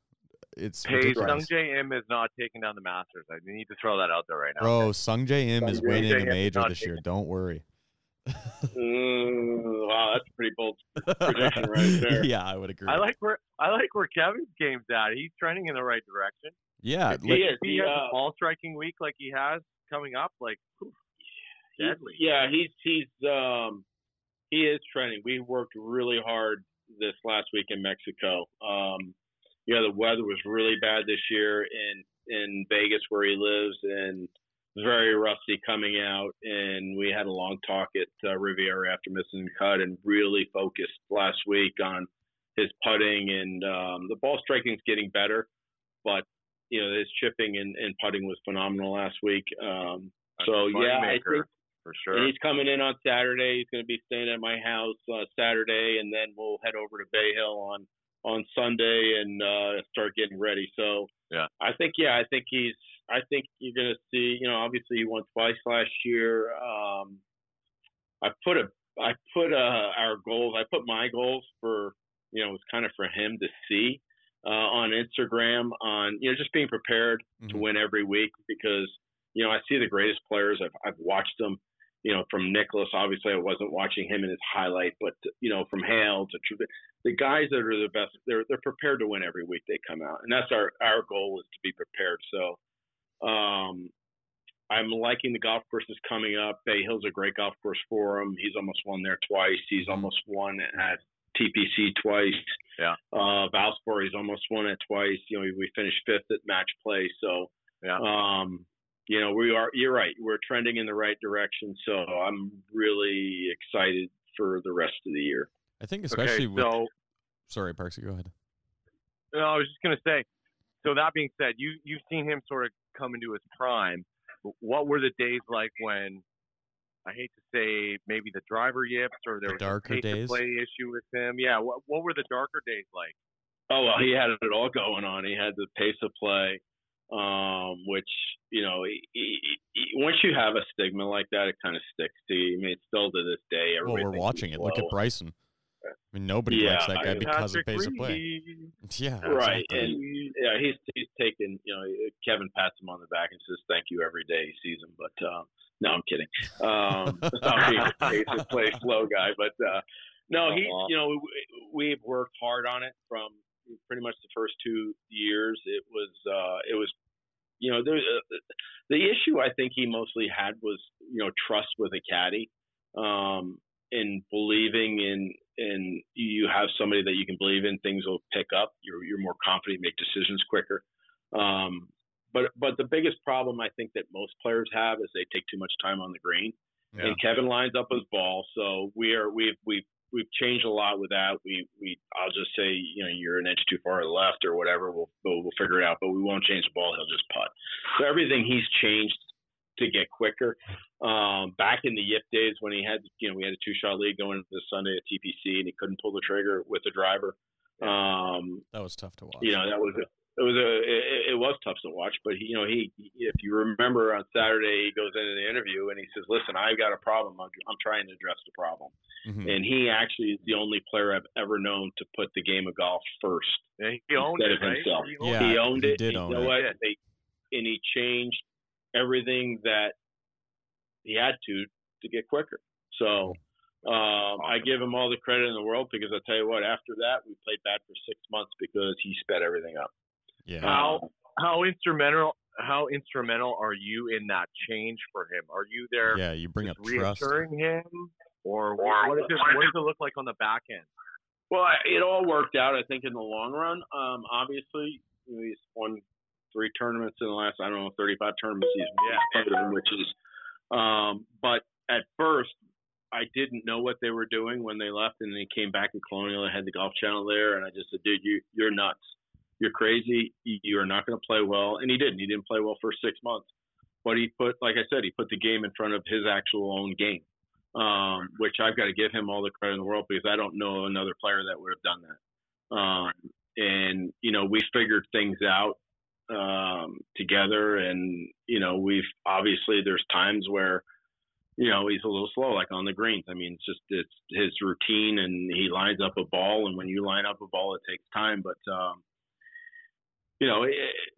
[0.57, 1.29] It's Hey, ridiculous.
[1.29, 3.25] Sung J M is not taking down the Masters.
[3.31, 4.63] I need to throw that out there right now.
[4.63, 6.99] Bro, Sungjae Im is winning Im a major this year.
[7.05, 7.63] Don't worry.
[8.77, 10.77] Mm, wow, that's a pretty bold
[11.21, 12.25] prediction right there.
[12.25, 12.89] yeah, I would agree.
[12.89, 15.13] I like where I like where Kevin's game's at.
[15.15, 16.51] He's trending in the right direction.
[16.83, 17.59] yeah, He like- is.
[17.63, 20.93] He He, has uh, a ball striking week like he has coming up, like whew,
[21.79, 22.15] He's- deadly.
[22.19, 23.85] Yeah, he's he's um
[24.51, 25.23] he is trending.
[25.25, 26.65] We worked really hard
[26.99, 28.47] this last week in Mexico.
[28.67, 29.15] Um,
[29.71, 33.77] you know, the weather was really bad this year in in Vegas where he lives,
[33.85, 34.29] and
[34.77, 36.33] very rusty coming out.
[36.43, 40.51] And we had a long talk at uh, Riviera after missing the cut, and really
[40.53, 42.09] focused last week on
[42.57, 45.47] his putting and um, the ball striking is getting better,
[46.03, 46.25] but
[46.71, 49.45] you know his chipping and, and putting was phenomenal last week.
[49.63, 50.11] Um,
[50.47, 51.47] so yeah, I think for
[51.87, 52.27] and sure.
[52.27, 53.59] he's coming in on Saturday.
[53.59, 56.99] He's going to be staying at my house uh, Saturday, and then we'll head over
[56.99, 57.87] to Bay Hill on
[58.25, 60.71] on Sunday and uh, start getting ready.
[60.77, 61.47] So Yeah.
[61.61, 62.75] I think yeah, I think he's.
[63.11, 64.39] I think you're going to see.
[64.41, 66.53] You know, obviously he won twice last year.
[66.55, 67.19] Um,
[68.23, 68.69] I put a
[69.01, 70.55] I put uh, our goals.
[70.59, 71.95] I put my goals for
[72.33, 74.01] you know it was kind of for him to see
[74.47, 77.61] uh, on Instagram on you know just being prepared to Mhm.
[77.61, 78.89] win every week because
[79.35, 80.61] you know I see the greatest players.
[80.63, 81.59] I've I've watched them.
[82.03, 85.65] You know, from Nicklaus, obviously I wasn't watching him in his highlight, but you know,
[85.69, 86.57] from Hale to
[87.05, 90.01] the guys that are the best, they're they're prepared to win every week they come
[90.03, 92.19] out, and that's our our goal is to be prepared.
[92.33, 93.91] So, um,
[94.71, 96.61] I'm liking the golf courses coming up.
[96.65, 98.37] Bay Hill's a great golf course for him.
[98.39, 99.59] He's almost won there twice.
[99.69, 100.99] He's almost won at
[101.39, 102.35] TPC twice.
[102.79, 102.95] Yeah.
[103.13, 105.19] Uh, Valspar, he's almost won it twice.
[105.29, 107.11] You know, we finished fifth at match play.
[107.21, 107.51] So,
[107.83, 107.99] Yeah.
[107.99, 108.65] um,
[109.11, 109.71] you know, we are.
[109.75, 110.15] You're right.
[110.21, 111.75] We're trending in the right direction.
[111.85, 115.49] So I'm really excited for the rest of the year.
[115.83, 116.87] I think especially okay, with, so
[117.49, 118.31] sorry, Parksy, go ahead.
[119.35, 120.25] no, I was just gonna say.
[120.87, 124.05] So that being said, you you've seen him sort of come into his prime.
[124.61, 126.23] What were the days like when?
[127.05, 130.03] I hate to say maybe the driver yips or there The was darker a pace
[130.03, 130.23] days?
[130.25, 131.37] of play issue with him.
[131.41, 133.17] Yeah, what what were the darker days like?
[133.71, 135.25] Oh well, he had it all going on.
[135.25, 136.61] He had the pace of play,
[137.13, 138.09] um, which
[138.51, 138.85] you know,
[139.95, 142.59] once you have a stigma like that, it kind of sticks to you.
[142.59, 144.61] I mean, it's still to this day, Well, we're watching it.
[144.61, 144.85] Look at.
[144.91, 145.33] Bryson.
[145.85, 148.43] I mean, nobody Yeah, likes that guy I- because of Patrick pace of play.
[148.99, 149.79] Yeah, Right, exactly.
[149.79, 151.59] and yeah, he's he's taken.
[151.65, 151.85] You know,
[152.25, 154.91] Kevin pats him on the back and says thank you every day he sees him.
[154.99, 155.45] But um,
[155.81, 156.27] no, I'm kidding.
[156.61, 159.81] Um, not being a pace of play slow guy, but uh,
[160.29, 160.63] no, he.
[160.89, 161.21] You know, we,
[161.73, 163.29] we've worked hard on it from
[163.87, 165.61] pretty much the first two years.
[165.67, 166.93] It was uh, it was.
[167.63, 168.39] You know, there, uh,
[168.89, 172.49] the issue I think he mostly had was you know trust with a caddy,
[172.97, 173.59] um,
[173.93, 178.47] and believing in in you have somebody that you can believe in, things will pick
[178.57, 178.73] up.
[178.83, 180.83] You're you're more confident, make decisions quicker.
[181.39, 181.89] Um,
[182.33, 185.59] but but the biggest problem I think that most players have is they take too
[185.59, 186.53] much time on the green.
[186.97, 187.07] Yeah.
[187.07, 190.99] And Kevin lines up his ball, so we are we've we've we've changed a lot
[190.99, 191.39] with that.
[191.45, 194.45] We we I'll just say you know you're an inch too far to the left
[194.45, 194.91] or whatever.
[194.91, 196.95] We'll we'll, we'll figure it out, but we won't change the ball.
[196.97, 197.49] He'll just putt.
[197.99, 199.19] So everything he's changed
[199.79, 200.57] to get quicker.
[201.01, 203.73] Um, back in the Yip days when he had you know we had a two
[203.81, 206.83] shot lead going into the Sunday at TPC and he couldn't pull the trigger with
[206.85, 207.37] the driver.
[207.83, 209.39] Um, that was tough to watch.
[209.41, 209.95] you know that was
[210.41, 213.37] it was a it, it was tough to watch but he, you know he if
[213.45, 216.93] you remember on saturday he goes into the interview and he says listen i've got
[216.97, 218.91] a problem i'm, I'm trying to address the problem
[219.29, 219.45] Mhm.
[219.53, 222.75] and he actually is the only player i've ever known to put the game of
[222.75, 224.77] golf first Yeah, he owned Instead it, of right?
[224.77, 225.07] himself.
[225.07, 226.65] He owned Yeah, he owned he it did and own you know it.
[226.65, 226.97] what they,
[227.53, 228.43] and he changed
[228.95, 229.95] everything that
[231.05, 231.65] he had to
[232.03, 232.61] to get quicker.
[232.99, 233.35] So
[233.87, 236.63] um, I give him all the credit in the world because I tell you what,
[236.63, 239.91] after that we played bad for six months because he sped everything up.
[240.47, 240.61] Yeah.
[240.61, 245.43] How how instrumental how instrumental are you in that change for him?
[245.49, 247.23] Are you there Yeah, you bring up just trust.
[247.23, 247.83] reassuring him,
[248.45, 250.85] or what, what, does it, what does it look like on the back end?
[251.51, 253.83] Well, it all worked out, I think, in the long run.
[253.97, 256.01] Um, obviously, you know, he's won
[256.53, 258.85] three tournaments in the last, I don't know, 35 tournaments he's
[259.35, 259.43] Yeah.
[259.45, 260.15] part which is.
[260.71, 262.51] Um, but at first,
[263.13, 266.01] I didn't know what they were doing when they left, and they came back in
[266.09, 266.45] Colonial.
[266.45, 269.01] They had the Golf Channel there, and I just said, "Dude, you you're nuts.
[269.61, 270.35] You're crazy.
[270.45, 272.19] You you are not going to play well." And he didn't.
[272.19, 273.47] He didn't play well for six months.
[274.03, 276.73] But he put, like I said, he put the game in front of his actual
[276.73, 277.21] own game
[277.75, 280.37] um, which I've got to give him all the credit in the world because I
[280.37, 282.77] don't know another player that would have done that.
[282.77, 283.13] Um,
[283.57, 285.75] and you know, we figured things out
[286.31, 290.83] um, together, and you know, we've obviously there's times where
[291.57, 293.25] you know he's a little slow, like on the greens.
[293.29, 296.89] I mean, it's just it's his routine, and he lines up a ball, and when
[296.89, 298.73] you line up a ball, it takes time, but.
[298.73, 299.03] Um,
[300.41, 300.73] you know, it,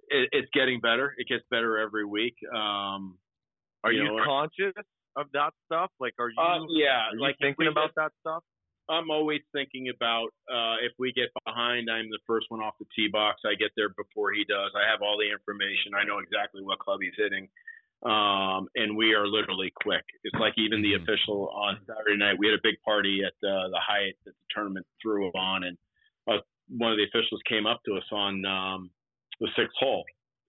[0.09, 1.15] it, it's getting better.
[1.17, 2.35] It gets better every week.
[2.55, 3.17] Um,
[3.85, 4.75] Are You you, know, conscious
[5.17, 5.91] of that stuff?
[6.01, 8.43] Like, are you, uh, yeah, are you like thinking about get- that stuff?
[8.89, 12.85] I'm always thinking about uh, if we get behind, I'm the first one off the
[12.95, 13.41] tee box.
[13.47, 14.73] I get there before he does.
[14.75, 15.95] I have all the information.
[15.95, 17.49] I know exactly what club he's hitting.
[18.03, 20.03] Um, and we are literally quick.
[20.25, 21.03] It's like even the Mhm.
[21.05, 24.47] official on Saturday night, we had a big party at uh, the Hyatt that the
[24.53, 25.79] tournament threw on, and
[26.27, 28.91] uh, one of the officials came up to us on um,
[29.43, 30.05] the sixth hole,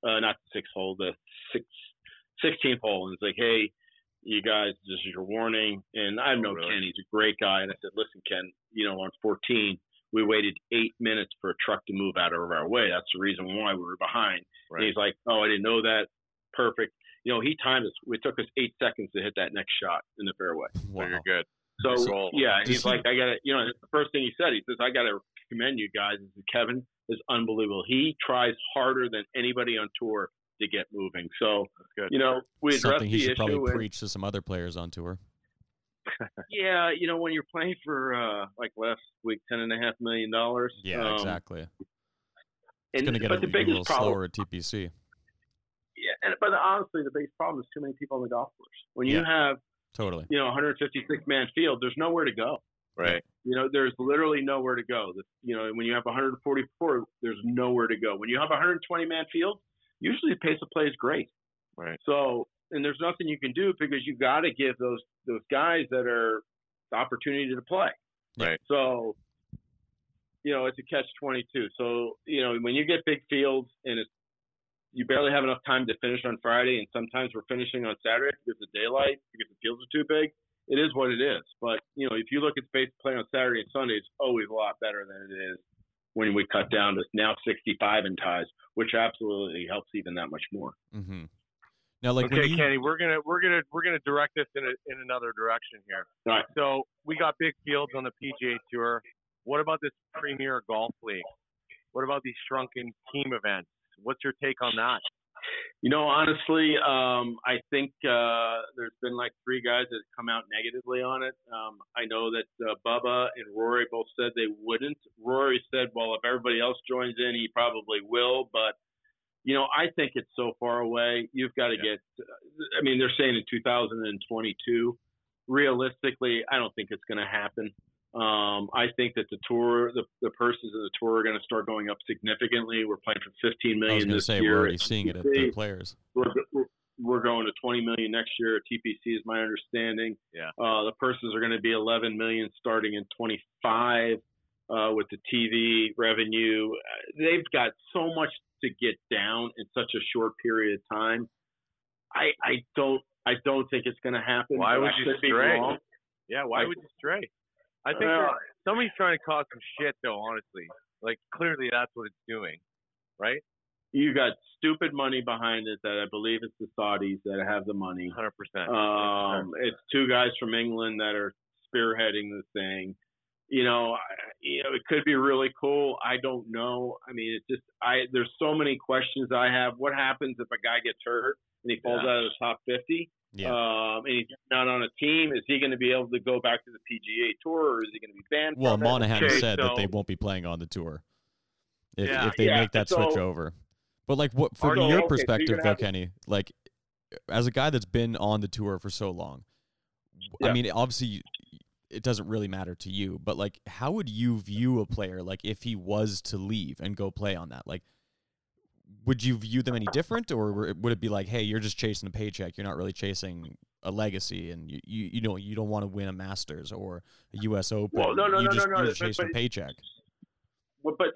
[0.06, 1.12] uh, not the sixth hole, the
[1.52, 1.66] six,
[2.46, 3.72] 16th hole, and it's like, hey,
[4.24, 5.84] you guys, this is your warning.
[5.94, 6.70] And I know really?
[6.70, 7.62] Ken, he's a great guy.
[7.64, 9.78] And I said, listen, Ken, you know, on 14,
[10.14, 12.90] we waited eight minutes for a truck to move out of our way.
[12.90, 14.46] That's the reason why we were behind.
[14.72, 16.08] And he's like, oh, I didn't know that.
[16.54, 16.94] Perfect.
[17.26, 17.92] You know, he timed us.
[18.08, 20.68] It took us eight seconds to hit that next shot in the fairway.
[20.76, 21.46] So you're good.
[21.82, 22.30] So Roll.
[22.34, 24.54] yeah, and he's he- like, I got to, you know, the first thing he said,
[24.54, 25.20] he says, I got to
[25.54, 26.16] commend you guys.
[26.20, 27.84] He said, Kevin is unbelievable.
[27.88, 30.30] He tries harder than anybody on tour
[30.62, 31.28] to get moving.
[31.42, 31.66] So
[32.12, 34.92] you know, we addressed Something he should probably and- preach to some other players on
[34.92, 35.18] tour.
[36.50, 39.94] yeah, you know, when you're playing for uh, like last week, ten and a half
[40.02, 40.74] million dollars.
[40.84, 41.66] Yeah, um, exactly.
[42.94, 44.92] It's going to get a, the a little problem, slower at TPC.
[45.96, 48.70] yeah, and, but honestly, the biggest problem is too many people on the golf course.
[48.94, 49.26] When you Yeah.
[49.48, 49.58] have
[49.96, 50.26] Totally.
[50.30, 52.62] you know 156 man field, there's nowhere to go.
[52.96, 53.24] Right.
[53.44, 55.14] You know, there's literally nowhere to go.
[55.42, 58.16] You know, when you have 144, there's nowhere to go.
[58.16, 59.60] When you have 120 man field,
[60.00, 61.30] usually the pace of play is great.
[61.76, 62.00] Right.
[62.06, 65.86] So, and there's nothing you can do because you got to give those those guys
[65.90, 66.44] that are
[66.92, 67.90] the opportunity to play.
[68.38, 68.60] Right.
[68.68, 69.16] So,
[70.44, 71.68] you know, it's a catch 22.
[71.78, 74.10] So, you know, when you get big fields and it's
[74.94, 78.38] you barely have enough time to finish on Friday, and sometimes we're finishing on Saturday
[78.46, 80.32] because of daylight because the fields are too big.
[80.68, 81.44] It is what it is.
[81.62, 84.08] But you know, if you look at space to play on Saturday and Sunday, it's
[84.20, 85.58] always a lot better than it is
[86.14, 88.46] when we cut down to now 65 in ties,
[88.76, 90.74] which absolutely helps even that much more.
[90.96, 91.26] Mm-hmm.
[92.02, 94.74] Now, like okay, you, Kenny, we're gonna we're gonna we're gonna direct this in a,
[94.92, 96.06] in another direction here.
[96.28, 96.46] All right.
[96.56, 99.02] So we got big fields on the PGA Tour.
[99.46, 101.24] What about this Premier Golf League?
[101.94, 103.70] What about these shrunken team events?
[104.02, 105.00] What's your take on that?
[105.82, 110.30] You know, honestly, um, I think uh, there's been like three guys that have come
[110.30, 111.36] out negatively on it.
[111.52, 114.98] Um, I know that uh, Bubba and Rory both said they wouldn't.
[115.24, 118.50] Rory said, well, if everybody else joins in, he probably will.
[118.54, 118.76] But,
[119.44, 121.28] you know, I think it's so far away.
[121.34, 121.96] You've got to Yeah.
[121.96, 122.28] get,
[122.80, 124.98] I mean, they're saying in 2022.
[125.50, 127.74] Realistically, I don't think it's going to happen.
[128.16, 131.44] Um, I think that the tour, the, the purses of the tour are going to
[131.44, 132.86] start going up significantly.
[132.86, 134.52] We're playing for 15 I was going to this say, year.
[134.54, 135.96] we're already seeing it at TPC the players.
[136.16, 136.68] we're, we're-
[137.02, 140.16] we're going to 20 million next year TPC is my understanding.
[140.32, 140.50] Yeah.
[140.60, 144.18] Uh, the purses are going to be 11 million starting in 25
[144.70, 146.70] uh, with the TV revenue.
[146.72, 148.30] Uh, They've got so much
[148.64, 151.28] to get down in such a short period of time.
[152.14, 154.60] I I don't I don't think it's going to happen.
[154.60, 155.60] Why would you stray?
[156.30, 157.28] Yeah, why I- would you stray?
[157.86, 160.20] I think Well- somebody's trying to cause some shit, though.
[160.20, 160.68] Honestly,
[161.02, 162.60] like clearly that's what it's doing,
[163.20, 163.42] right?
[163.92, 167.74] You got stupid money behind it that I believe it's the Saudis that have the
[167.74, 168.10] money.
[168.10, 168.70] Hundred percent.
[168.70, 171.36] Um, it's two guys from England that are
[171.74, 172.96] spearheading the thing.
[173.50, 174.00] You know, I-
[174.40, 176.00] you know, it could be really cool.
[176.04, 176.98] I don't know.
[177.08, 178.08] I mean, it's just I.
[178.12, 179.78] There's so many questions I have.
[179.78, 182.10] What happens if a guy gets hurt and he falls Yeah.
[182.10, 183.12] out of the top 50?
[183.34, 183.50] Yeah.
[183.52, 185.32] Um, and he's not on a team.
[185.34, 187.90] Is he going to be able to go back to the PGA Tour, or is
[187.92, 188.56] he going to be banned?
[188.58, 188.78] well?
[188.78, 191.04] Monahan Okay, said that they won't be playing on the tour
[191.98, 192.28] if, Yeah.
[192.28, 193.54] if they Yeah, make that switch over.
[194.08, 196.10] But like, what from So, your okay, perspective, gonna though, Kenny?
[196.28, 196.52] Like,
[197.30, 199.46] as a guy that's been on the tour for so long,
[200.44, 201.22] I mean, obviously,
[201.90, 205.42] it doesn't really matter to you, but like, how would you view a player like
[205.44, 207.66] if he was to leave and go play on that?
[207.66, 207.84] Like,
[209.06, 212.08] would you view them any different, or would it be like, hey, you're just chasing
[212.08, 215.70] a paycheck, you're not really chasing a legacy, and you you, you know you don't
[215.70, 217.04] want to win a Masters or
[217.34, 217.72] a U.S.
[217.72, 218.00] Open?
[218.00, 219.72] Well, no, no, you no, just, no, no, You're just but- chasing a paycheck.
[220.84, 221.08] Well, but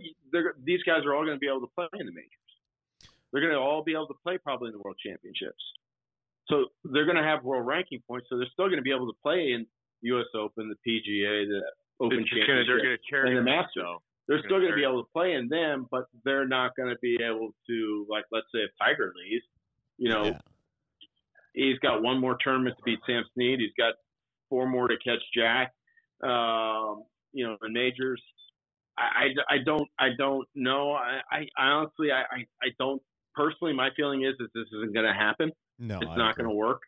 [0.64, 2.32] these guys are all going to be able to play in the majors.
[3.34, 5.60] They're going to all be able to play probably in the World Championships.
[6.48, 8.28] So they're going to have world ranking points.
[8.30, 9.66] So they're still going to be able to play in
[10.04, 10.28] U.S.
[10.40, 11.60] Open, the PGA, the
[12.00, 12.84] Open It's just gonna, they're Championship.
[12.84, 13.84] gonna cherry and the Masters.
[13.84, 14.02] though.
[14.28, 16.98] They're still going to be able to play in them, but they're not going to
[17.02, 19.46] be able to, like, let's say if Tiger leaves,
[19.98, 20.40] you know, Yeah.
[21.54, 23.60] he's got one more tournament to beat Sam Snead.
[23.60, 23.94] He's got
[24.50, 25.74] four more to catch Jack.
[26.24, 28.22] Um, you know, the majors.
[28.98, 30.92] I, I, I don't I don't know.
[30.92, 33.02] I, I, I honestly I, I, I don't
[33.36, 33.74] personally.
[33.74, 35.52] My feeling is that this isn't going to happen.
[35.78, 36.82] No, It's I not going to work,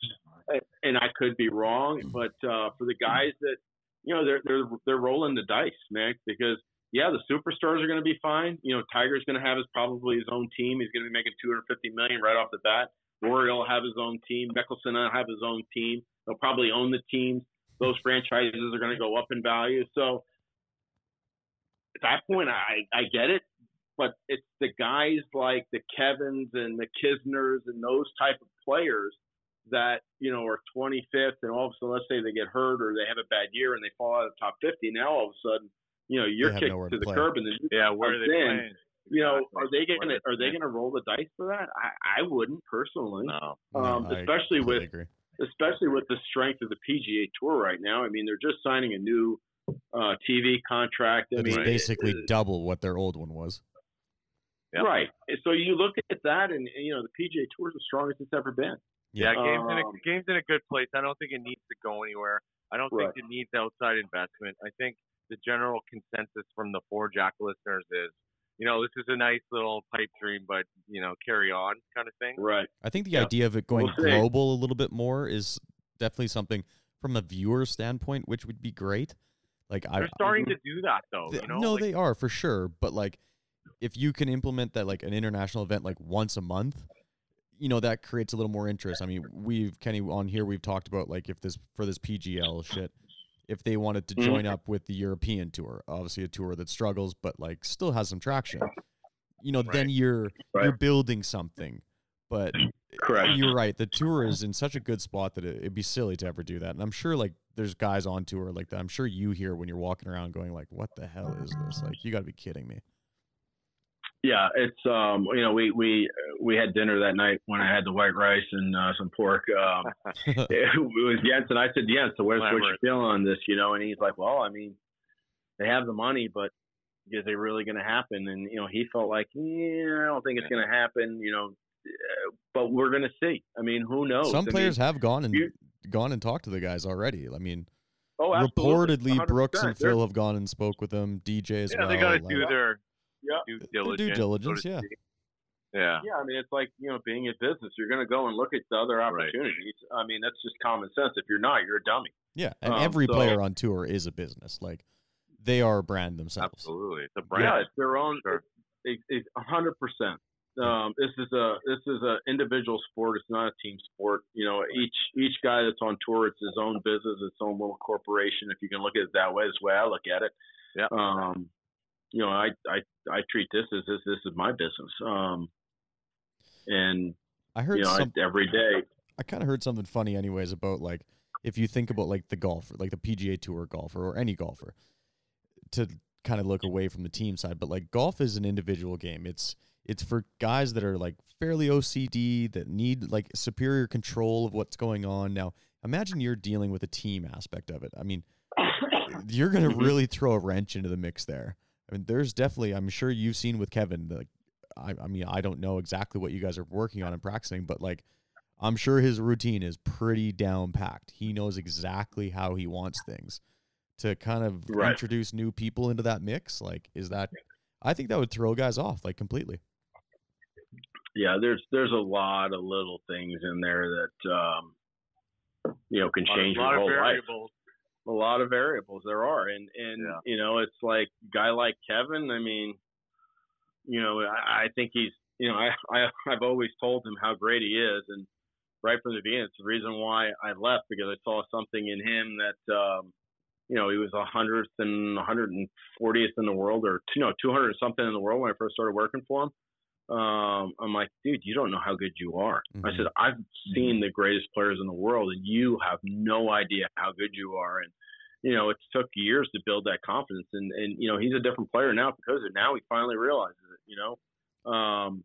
[0.82, 2.02] and I could be wrong.
[2.12, 3.58] But uh, for the guys that
[4.04, 6.58] you know, they're they're they're rolling the dice, Nick, because
[6.92, 8.58] yeah, the superstars are going to be fine.
[8.62, 10.80] You know, Tiger's going to have his probably his own team.
[10.80, 12.90] He's going to be making 250 million right off the bat.
[13.22, 14.50] Rory will have his own team.
[14.56, 16.02] Mickelson will have his own team.
[16.26, 17.44] They'll probably own the teams.
[17.80, 19.84] Those franchises are going to go up in value.
[19.94, 20.24] So
[21.96, 23.44] at that point, I I get it,
[23.98, 29.16] but it's the guys like the Kevins and the Kisners and those type of players
[29.72, 32.82] that you know are 25th, and all of a sudden, let's say they get hurt
[32.82, 34.92] or they have a bad year and they fall out of the top 50.
[34.92, 35.70] Now all of a sudden,
[36.10, 37.16] you know, you're have kicked to to the play.
[37.16, 38.74] curb, and then Yeah, where are they Then, playing?
[39.12, 39.62] you know, Exactly.
[39.62, 41.70] are they gonna are they gonna roll the dice for that?
[41.78, 43.26] I I wouldn't personally.
[43.28, 43.58] No.
[43.74, 45.06] No, um, I especially with- agree.
[45.40, 48.04] especially with the strength of the PGA Tour right now.
[48.04, 49.40] I mean, they're just signing a new
[49.94, 51.28] uh, TV contract.
[51.32, 53.62] I It's mean, basically it- double what their old one was.
[54.74, 54.84] Yep.
[54.84, 55.10] right.
[55.44, 58.34] So you look at that, and you know, the PGA Tour is the strongest it's
[58.34, 58.76] ever been.
[59.14, 60.88] Yeah, game's in Um, a game's in a good place.
[60.94, 62.42] I don't think it needs to go anywhere.
[62.72, 63.06] I don't Right.
[63.14, 64.56] think it needs outside investment.
[64.64, 64.96] I think
[65.30, 68.12] the general consensus from the four Jack listeners is,
[68.58, 72.08] you know, this is a nice little pipe dream, but you know, carry on kind
[72.08, 72.36] of thing.
[72.38, 72.68] Right.
[72.84, 73.24] I think the Yeah.
[73.24, 75.60] idea of it going We'll global a little bit more is
[75.98, 76.64] definitely something
[77.02, 79.16] from a viewer standpoint, which would be great.
[79.70, 81.30] Like I, They're starting to do that though.
[81.32, 82.68] th- You know, no, like, they are for sure.
[82.68, 83.20] But like,
[83.80, 86.84] if you can implement that like an international event like once a month,
[87.58, 89.02] you know that creates a little more interest.
[89.02, 90.44] I mean, we've Kenny on here.
[90.46, 92.92] We've talked about like if this for this PGL shit,
[93.50, 94.24] if they wanted to Mhm.
[94.24, 98.08] join up with the European tour, obviously a tour that struggles but like still has
[98.08, 98.62] some traction.
[99.42, 100.64] You know, then you're Right.
[100.66, 101.82] you're building something.
[102.30, 102.54] But
[103.02, 103.32] Correct.
[103.38, 103.76] you're right.
[103.76, 106.44] The tour is in such a good spot that it, it'd be silly to ever
[106.44, 106.70] do that.
[106.72, 108.80] And I'm sure like there's guys on tour like that.
[108.80, 111.82] I'm sure you hear when you're walking around going like, "What the hell is this?"
[111.82, 112.82] Like, you got to be kidding me.
[114.22, 116.10] Yeah, it's um, you know, we we
[116.42, 119.44] we had dinner that night when I had the white rice and uh, some pork.
[119.50, 119.86] Um,
[120.28, 123.38] it was Jens, and I said, Jens, so where's what you feeling on this?
[123.48, 124.76] You know, and he's like, well, I mean,
[125.58, 126.52] they have the money, but
[127.10, 128.28] is it really going to happen?
[128.28, 131.22] And you know, he felt like, yeah, I don't think it's going to happen.
[131.22, 131.54] You know,
[132.54, 133.42] but we're going to see.
[133.58, 134.32] I mean, who knows?
[134.32, 135.36] Some I players mean, have gone and
[135.90, 137.28] gone and talked to the guys already.
[137.34, 137.68] I mean,
[138.20, 139.66] oh, reportedly Brooks 100%.
[139.66, 141.22] and Phil have gone and spoke with them.
[141.24, 141.88] DJ as yeah, well.
[141.88, 142.80] they got to like- do their
[143.24, 143.40] Yeah.
[143.48, 143.98] due diligence.
[144.10, 144.78] due so diligence, yeah.
[144.80, 144.98] speak.
[145.74, 146.00] Yeah.
[146.04, 148.36] Yeah, I mean, it's like you know, being in business, you're going to go and
[148.36, 149.08] look at the other Right.
[149.14, 149.76] opportunities.
[149.94, 151.14] I mean, that's just common sense.
[151.16, 152.10] If you're not, you're a dummy.
[152.36, 154.60] yeah, and Um, every so- player on tour is a business.
[154.62, 154.84] Like,
[155.42, 156.54] they are a brand themselves.
[156.54, 157.04] Absolutely.
[157.04, 157.44] It's a brand.
[157.46, 158.20] Yeah, it's their own.
[158.24, 158.44] Sure.
[158.86, 160.20] It's it's hundred percent.
[160.60, 163.18] Um, this is a this is a individual sport.
[163.18, 164.24] It's not a team sport.
[164.34, 167.78] You know, each each guy that's on tour, it's his own business, its own little
[167.78, 168.50] corporation.
[168.52, 170.32] If you can look at it that way, that's the way I look at it.
[170.76, 170.88] Yeah.
[170.92, 171.50] Um,
[172.12, 172.80] you know, I I
[173.12, 174.92] I treat this as this this is my business.
[175.06, 175.50] Um,
[176.68, 177.16] and
[177.56, 178.14] I heard you know, some.
[178.18, 178.84] I, every day.
[179.18, 181.02] I kind of heard something funny, anyways, about like
[181.44, 184.74] if you think about like the golfer, like the PGA Tour golfer or any golfer,
[185.72, 185.88] to
[186.24, 187.60] kind of look away from the team side.
[187.60, 189.26] But like golf is an individual game.
[189.26, 194.54] It's it's for guys that are like fairly OCD that need like superior control of
[194.54, 195.34] what's going on.
[195.34, 197.92] Now, imagine you're dealing with a team aspect of it.
[198.00, 198.24] I mean,
[199.28, 199.82] you're gonna Mhm.
[199.82, 201.56] really throw a wrench into the mix there.
[201.90, 202.74] I mean, there's definitely.
[202.74, 204.08] I'm sure you've seen with Kevin.
[204.10, 204.28] Like,
[204.78, 207.64] I, I mean, I don't know exactly what you guys are working on and practicing,
[207.66, 208.04] but like,
[208.62, 211.12] I'm sure his routine is pretty down packed.
[211.12, 213.42] He knows exactly how he wants things.
[214.00, 214.92] To kind of Right.
[214.92, 217.32] introduce new people into that mix, like, is that?
[217.82, 219.60] I think that would throw guys off like completely.
[221.16, 224.76] yeah, there's there's a lot of little things in there that um,
[225.90, 227.20] you know can A lot, change a lot your of whole life.
[228.10, 230.20] A lot of variables there are, and and Yeah.
[230.26, 232.32] you know it's like guy like Kevin.
[232.32, 232.76] I mean,
[233.86, 237.36] you know, I, I think he's you know I, I I've always told him how
[237.36, 238.28] great he is, and
[238.84, 239.46] right from the beginning.
[239.46, 243.14] It's the reason why I left because I saw something in him that, um,
[243.70, 247.76] you know, he was a hundredth and 140th in the world, or you know, 200
[247.80, 249.50] something in the world when I first started working for him.
[250.10, 252.64] Um, I'm like, dude, you don't know how good you are.
[252.84, 252.98] I Mhm.
[252.98, 253.38] said, I've
[253.74, 257.56] seen the greatest players in the world, and you have no idea how good you
[257.56, 257.80] are.
[257.80, 257.92] And
[258.42, 261.40] you know, it took years to build that confidence, and and you know, he's a
[261.40, 262.54] different player now because of it.
[262.54, 263.80] Now he finally realizes it.
[263.86, 265.24] You know, um,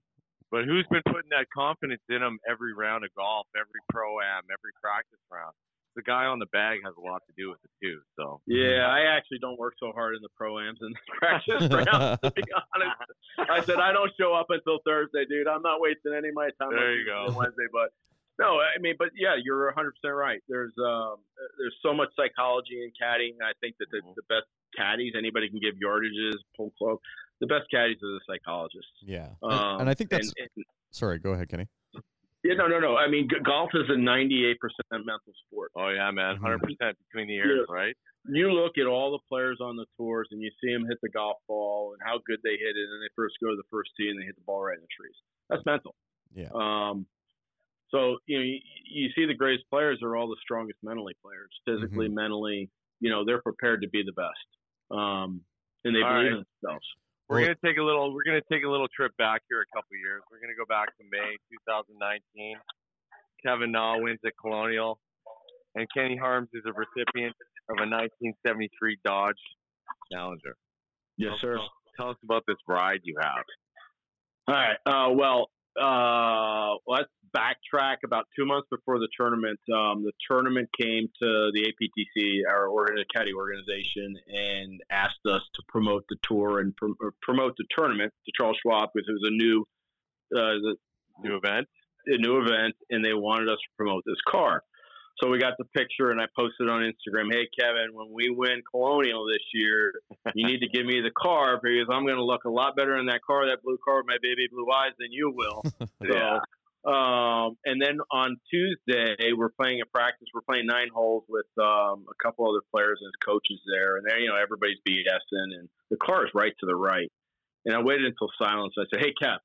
[0.51, 4.45] But who's been putting that confidence in him every round of golf, every pro am,
[4.53, 5.55] every practice round?
[5.97, 8.01] The guy on the bag has a lot to do with it too.
[8.17, 12.19] So Yeah, I actually don't work so hard in the proams and practice rounds.
[12.23, 12.43] To be
[12.75, 15.47] honest, I said I don't show up until Thursday, dude.
[15.47, 16.69] I'm not wasting any of my time.
[16.71, 17.27] on There you go.
[17.37, 17.91] Wednesday, but
[18.41, 20.43] no, I mean, but yeah, you're 100 percent right.
[20.49, 21.17] There's um,
[21.59, 23.39] there's so much psychology in caddying.
[23.45, 24.15] I think that the, Mhm.
[24.17, 26.99] the best caddies anybody can give yardages, pull club.
[27.41, 28.91] The best caddies are the psychologists.
[29.03, 29.29] Yeah.
[29.43, 31.69] And, Um, and I think that's and- and- sorry, go ahead, Kenny.
[32.45, 32.97] Yeah, no, no, no.
[32.97, 35.73] I mean, g- golf is a 98 percent mental sport.
[35.77, 36.43] Oh yeah, man, Mhm.
[36.43, 37.95] 100 percent between the ears, right?
[38.27, 41.11] you look at all the players on the tours and you see them hit the
[41.11, 43.91] golf ball and how good they hit it, and they first go to the first
[43.99, 45.17] tee and they hit the ball right in the trees.
[45.51, 45.95] That's mental.
[46.35, 46.49] Yeah.
[46.55, 47.07] Um,
[47.91, 48.59] so you know, you,
[48.91, 52.71] you see the greatest players are all the strongest mentally players, physically, mentally.
[53.01, 54.49] You know, they're prepared to be the best,
[54.91, 55.43] um,
[55.85, 56.39] and they All believe right.
[56.39, 56.87] in themselves.
[57.35, 58.15] We're Well- gonna take a little.
[58.15, 60.23] We're gonna take a little trip back here a couple years.
[60.31, 62.61] We're gonna go back to May 2019.
[63.45, 65.01] Kevin Na wins at Colonial,
[65.75, 67.35] and Kenny Harms is a recipient
[67.69, 69.41] of a 1973 Dodge
[70.13, 70.57] Challenger.
[71.17, 71.59] Yes, sir.
[71.97, 73.45] Tell us about this ride you have.
[74.47, 74.79] All right.
[74.87, 79.59] Uh, well, uh, let's backtrack about two months before the tournament.
[79.73, 85.63] Um, the tournament came to the APTC, our organ- caddy organization, and asked us to
[85.69, 89.35] promote the tour and prom- promote the tournament to Charles Schwab because it was a
[89.35, 89.67] new,
[90.37, 90.77] uh, the,
[91.23, 91.69] New event.
[92.07, 94.63] a new event, and they wanted us to promote this car.
[95.23, 97.33] So we got the picture, and I posted on Instagram.
[97.33, 99.93] Hey, Kevin, when we win Colonial this year,
[100.35, 102.99] you need to give me the car because I'm going to look a lot better
[102.99, 105.63] in that car, that blue car with my baby blue eyes, than you will.
[106.03, 106.41] Yeah.
[106.41, 110.29] So, um, and then on Tuesday, we're playing a practice.
[110.35, 114.19] We're playing nine holes with um, a couple other players and coaches there, and there,
[114.19, 117.11] you know, everybody's BSing, and the car is right to the right.
[117.65, 118.75] And I waited until silence.
[118.79, 119.39] I said, "Hey, Kev,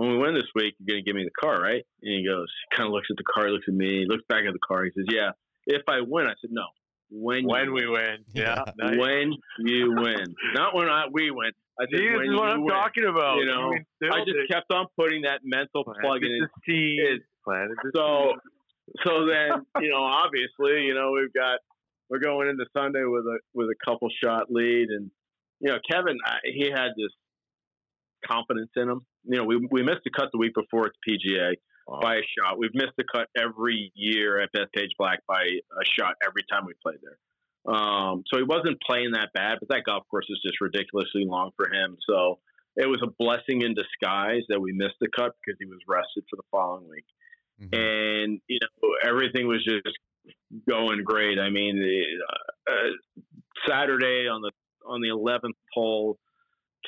[0.00, 2.48] when we win this week, you're gonna give me the car, right?" And he goes,
[2.70, 4.52] he kind of looks at the car, he looks at me, he looks back at
[4.54, 4.84] the car.
[4.84, 5.32] He says, "Yeah,
[5.66, 6.64] if I win." I said, "No,
[7.10, 8.24] when When we win.
[8.32, 8.64] Yeah.
[8.66, 8.72] Yeah.
[8.78, 8.98] nice.
[8.98, 12.64] when you win, not when I, we win." I said, this "When is what I'm
[12.64, 13.36] win." talking about.
[13.38, 13.72] You know,
[14.12, 14.50] I just it.
[14.50, 16.40] kept on putting that mental plug in.
[16.40, 16.98] the seed.
[17.14, 18.32] Is Planted the so
[19.04, 21.58] so then you know obviously you know we've got
[22.10, 25.10] we're going into Sunday with a with a couple shot lead and
[25.60, 27.12] you know Kevin I, he had this
[28.26, 29.06] confidence in him.
[29.24, 31.54] You know we we missed the cut the week before at the PGA
[31.86, 31.98] Wow.
[32.02, 32.58] by a shot.
[32.58, 36.72] We've missed the cut every year at Bethpage Black by a shot every time we
[36.82, 37.18] played there.
[37.74, 41.50] Um, so he wasn't playing that bad, but that golf course is just ridiculously long
[41.56, 41.96] for him.
[42.08, 42.38] So
[42.76, 46.24] it was a blessing in disguise that we missed the cut because he was rested
[46.30, 47.04] for the following week
[47.60, 47.74] Mhm.
[48.24, 49.98] and you know everything was just
[50.68, 51.38] going great.
[51.38, 51.82] I mean,
[52.28, 52.90] uh, uh,
[53.68, 54.50] Saturday on the
[54.86, 56.18] on the eleventh hole,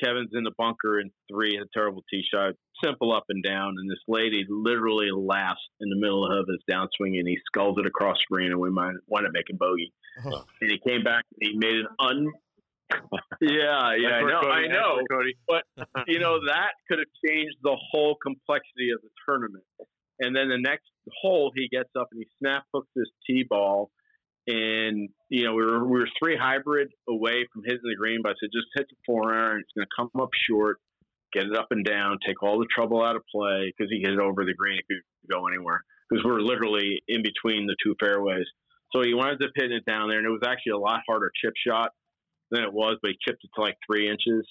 [0.01, 3.89] Kevin's in the bunker in three, a terrible tee shot, simple up and down, and
[3.89, 8.17] this lady literally laughs in the middle of his downswing, and he skulls it across
[8.17, 9.91] the green, and we might wind up making bogey.
[10.25, 12.31] Oh, And he came back and he made an un.
[13.41, 14.51] yeah, yeah, I know, Cody.
[14.51, 15.35] I know Cody.
[16.07, 19.63] you know that could have changed the whole complexity of the tournament.
[20.19, 20.85] And then the next
[21.21, 23.89] hole, he gets up and he snap hooks this tee ball,
[24.47, 28.29] and you know we were we were three hybrid away from hitting the green, but
[28.29, 29.61] I said just hit the four iron.
[29.61, 30.79] It's going to come up short,
[31.31, 34.11] get it up and down, take all the trouble out of play because he hit
[34.11, 34.79] it over the green.
[34.79, 38.45] It could go anywhere because we're literally in between the two fairways.
[38.93, 41.31] So he wanted to pin it down there, and it was actually a lot harder
[41.41, 41.91] chip shot
[42.51, 44.47] than it was, but he chipped it to like three inches.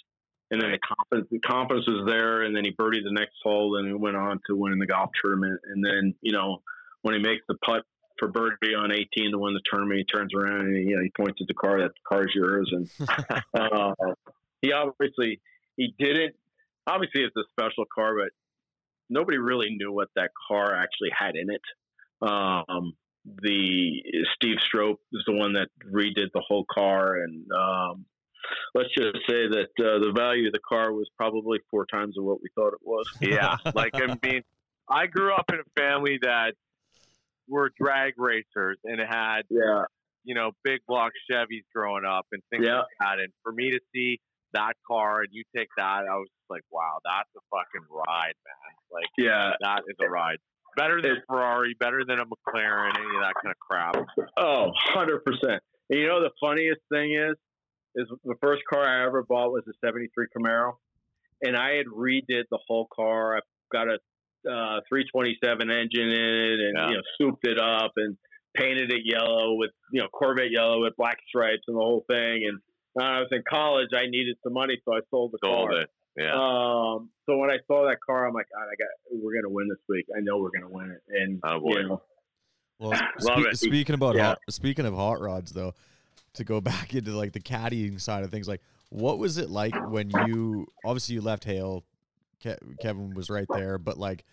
[0.50, 3.76] And then the confidence, the confidence was there, and then he birdied the next hole,
[3.78, 5.60] and he went on to win the golf tournament.
[5.64, 6.58] And then, you know,
[7.02, 7.84] when he makes the putt
[8.22, 11.10] for birdie on 18 to win the tournament, he turns around and you know he
[11.10, 12.72] points at the car that the car's yours.
[12.72, 12.88] And
[13.58, 13.94] uh,
[14.60, 15.40] he obviously
[15.76, 16.36] he didn't.
[16.86, 18.30] Obviously, it's a special car, but
[19.10, 21.62] nobody really knew what that car actually had in it.
[22.28, 22.92] Um,
[23.24, 24.02] the
[24.36, 28.06] Steve Strope is the one that redid the whole car, and um,
[28.74, 32.24] let's just say that uh, the value of the car was probably four times of
[32.24, 33.06] what we thought it was.
[33.20, 34.42] Yeah, like I mean,
[34.88, 36.54] I grew up in a family that
[37.48, 39.84] were drag racers and had Yeah,
[40.24, 42.78] you know big block Chevys growing up and things Yeah.
[42.78, 43.18] like that.
[43.18, 44.20] And for me to see
[44.54, 48.34] that car and you take that, I was just like, wow, that's a fucking ride,
[48.44, 48.74] man.
[48.92, 49.52] Like yeah.
[49.60, 50.36] that is a ride.
[50.76, 53.96] Better than Ferrari, better than a McLaren, any of that kind of crap.
[54.38, 54.64] Oh,
[54.94, 55.62] 100 percent.
[55.90, 57.36] And you know the funniest thing is,
[57.94, 60.72] is the first car I ever bought was a '73 Camaro,
[61.42, 63.36] and I had redid the whole car.
[63.36, 63.40] I
[63.70, 63.98] got a
[64.46, 66.88] uh, 327 engine in it, and Yeah.
[66.88, 68.16] you know, souped it up and
[68.54, 72.44] painted it yellow with you know Corvette yellow with black stripes and the whole thing.
[72.48, 72.60] And
[72.94, 75.80] when I was in college, I needed some money, so I sold the Sold car.
[75.82, 75.90] it.
[76.18, 76.32] Yeah.
[76.34, 79.68] Um, so when I saw that car, I'm like, God, I got, we're gonna win
[79.68, 80.04] this week.
[80.14, 81.00] I know we're gonna win it.
[81.08, 81.78] And Oh, boy.
[81.78, 82.02] you know,
[82.78, 82.90] Well,
[83.22, 83.56] Love spe- it.
[83.58, 84.26] speaking about Yeah.
[84.26, 85.72] hot, speaking of hot rods, though,
[86.34, 89.74] to go back into like the caddying side of things, like what was it like
[89.88, 91.82] when you obviously you left Hale,
[92.42, 94.24] Ke- Kevin was right there, but like,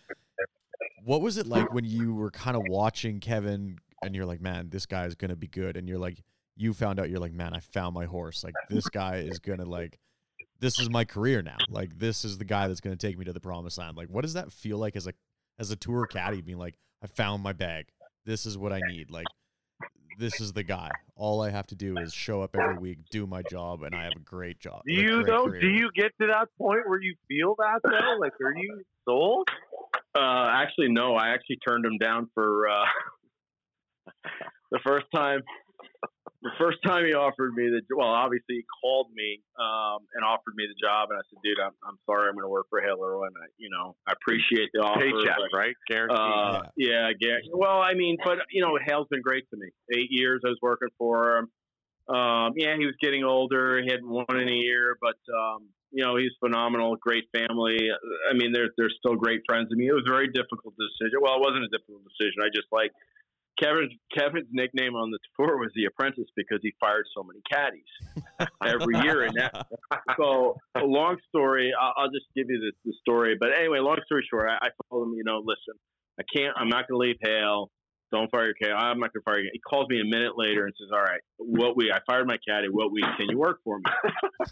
[1.04, 4.68] what was it like when you were kind of watching Kevin and you're like, man,
[4.70, 6.22] this guy is gonna be good, and you're like,
[6.56, 9.64] you found out you're like, man, I found my horse, like this guy is gonna
[9.64, 9.98] like.
[10.58, 11.56] This is my career now.
[11.70, 13.96] Like this is the guy that's to take me to the promised land.
[13.96, 15.14] Like what does that feel like as a
[15.58, 17.86] as a tour caddy being like I found my bag.
[18.26, 19.10] This is what I need.
[19.10, 19.26] Like
[20.20, 20.90] this is the guy.
[21.16, 24.04] All I have to do is show up every week, do my job, and I
[24.04, 24.82] have a great job.
[24.86, 25.46] Do you great though?
[25.46, 25.60] career.
[25.60, 28.18] Do you get to that point where you feel that though?
[28.20, 29.48] Like, are you sold?
[30.14, 31.14] Uh, actually, no.
[31.14, 32.84] I actually turned him down for uh,
[34.70, 35.40] the first time.
[36.42, 40.56] The first time he offered me the well, obviously he called me um, and offered
[40.56, 42.80] me the job, and I said, "Dude, I'm, I'm sorry, I'm going to work for
[42.80, 45.76] Hale and I, you know, I appreciate the offer, Paycheck, but, right?
[45.88, 46.16] Guaranteed.
[46.16, 47.44] Uh, yeah, yeah.
[47.52, 49.68] Well, I mean, but you know, Hale's been great to me.
[49.92, 51.50] Eight years I was working for him.
[52.08, 53.80] Um, yeah, he was getting older.
[53.82, 56.96] He hadn't won in a year, but um, you know, he's phenomenal.
[56.96, 57.78] Great family.
[58.30, 59.88] I mean, they're they're still great friends to me.
[59.88, 61.20] It was a very difficult decision.
[61.20, 62.42] Well, it wasn't a difficult decision.
[62.42, 62.90] I just like
[63.60, 63.90] Kevin.
[64.16, 68.98] Kevin's nickname on the tour was the Apprentice because he fired so many caddies every
[69.04, 69.66] year, and that
[70.18, 71.72] so a long story.
[71.78, 73.36] I'll, I'll just give you the, the story.
[73.38, 75.74] But anyway, long story short, I, I told him, you know, listen,
[76.18, 76.54] I can't.
[76.56, 77.70] I'm not going to leave Hale.
[78.12, 78.72] Don't fire your caddy.
[78.72, 79.50] I'm not going to fire you.
[79.52, 81.92] He calls me a minute later and says, "All right, what we?
[81.92, 82.68] I fired my caddy.
[82.68, 83.84] What week can you work for me?"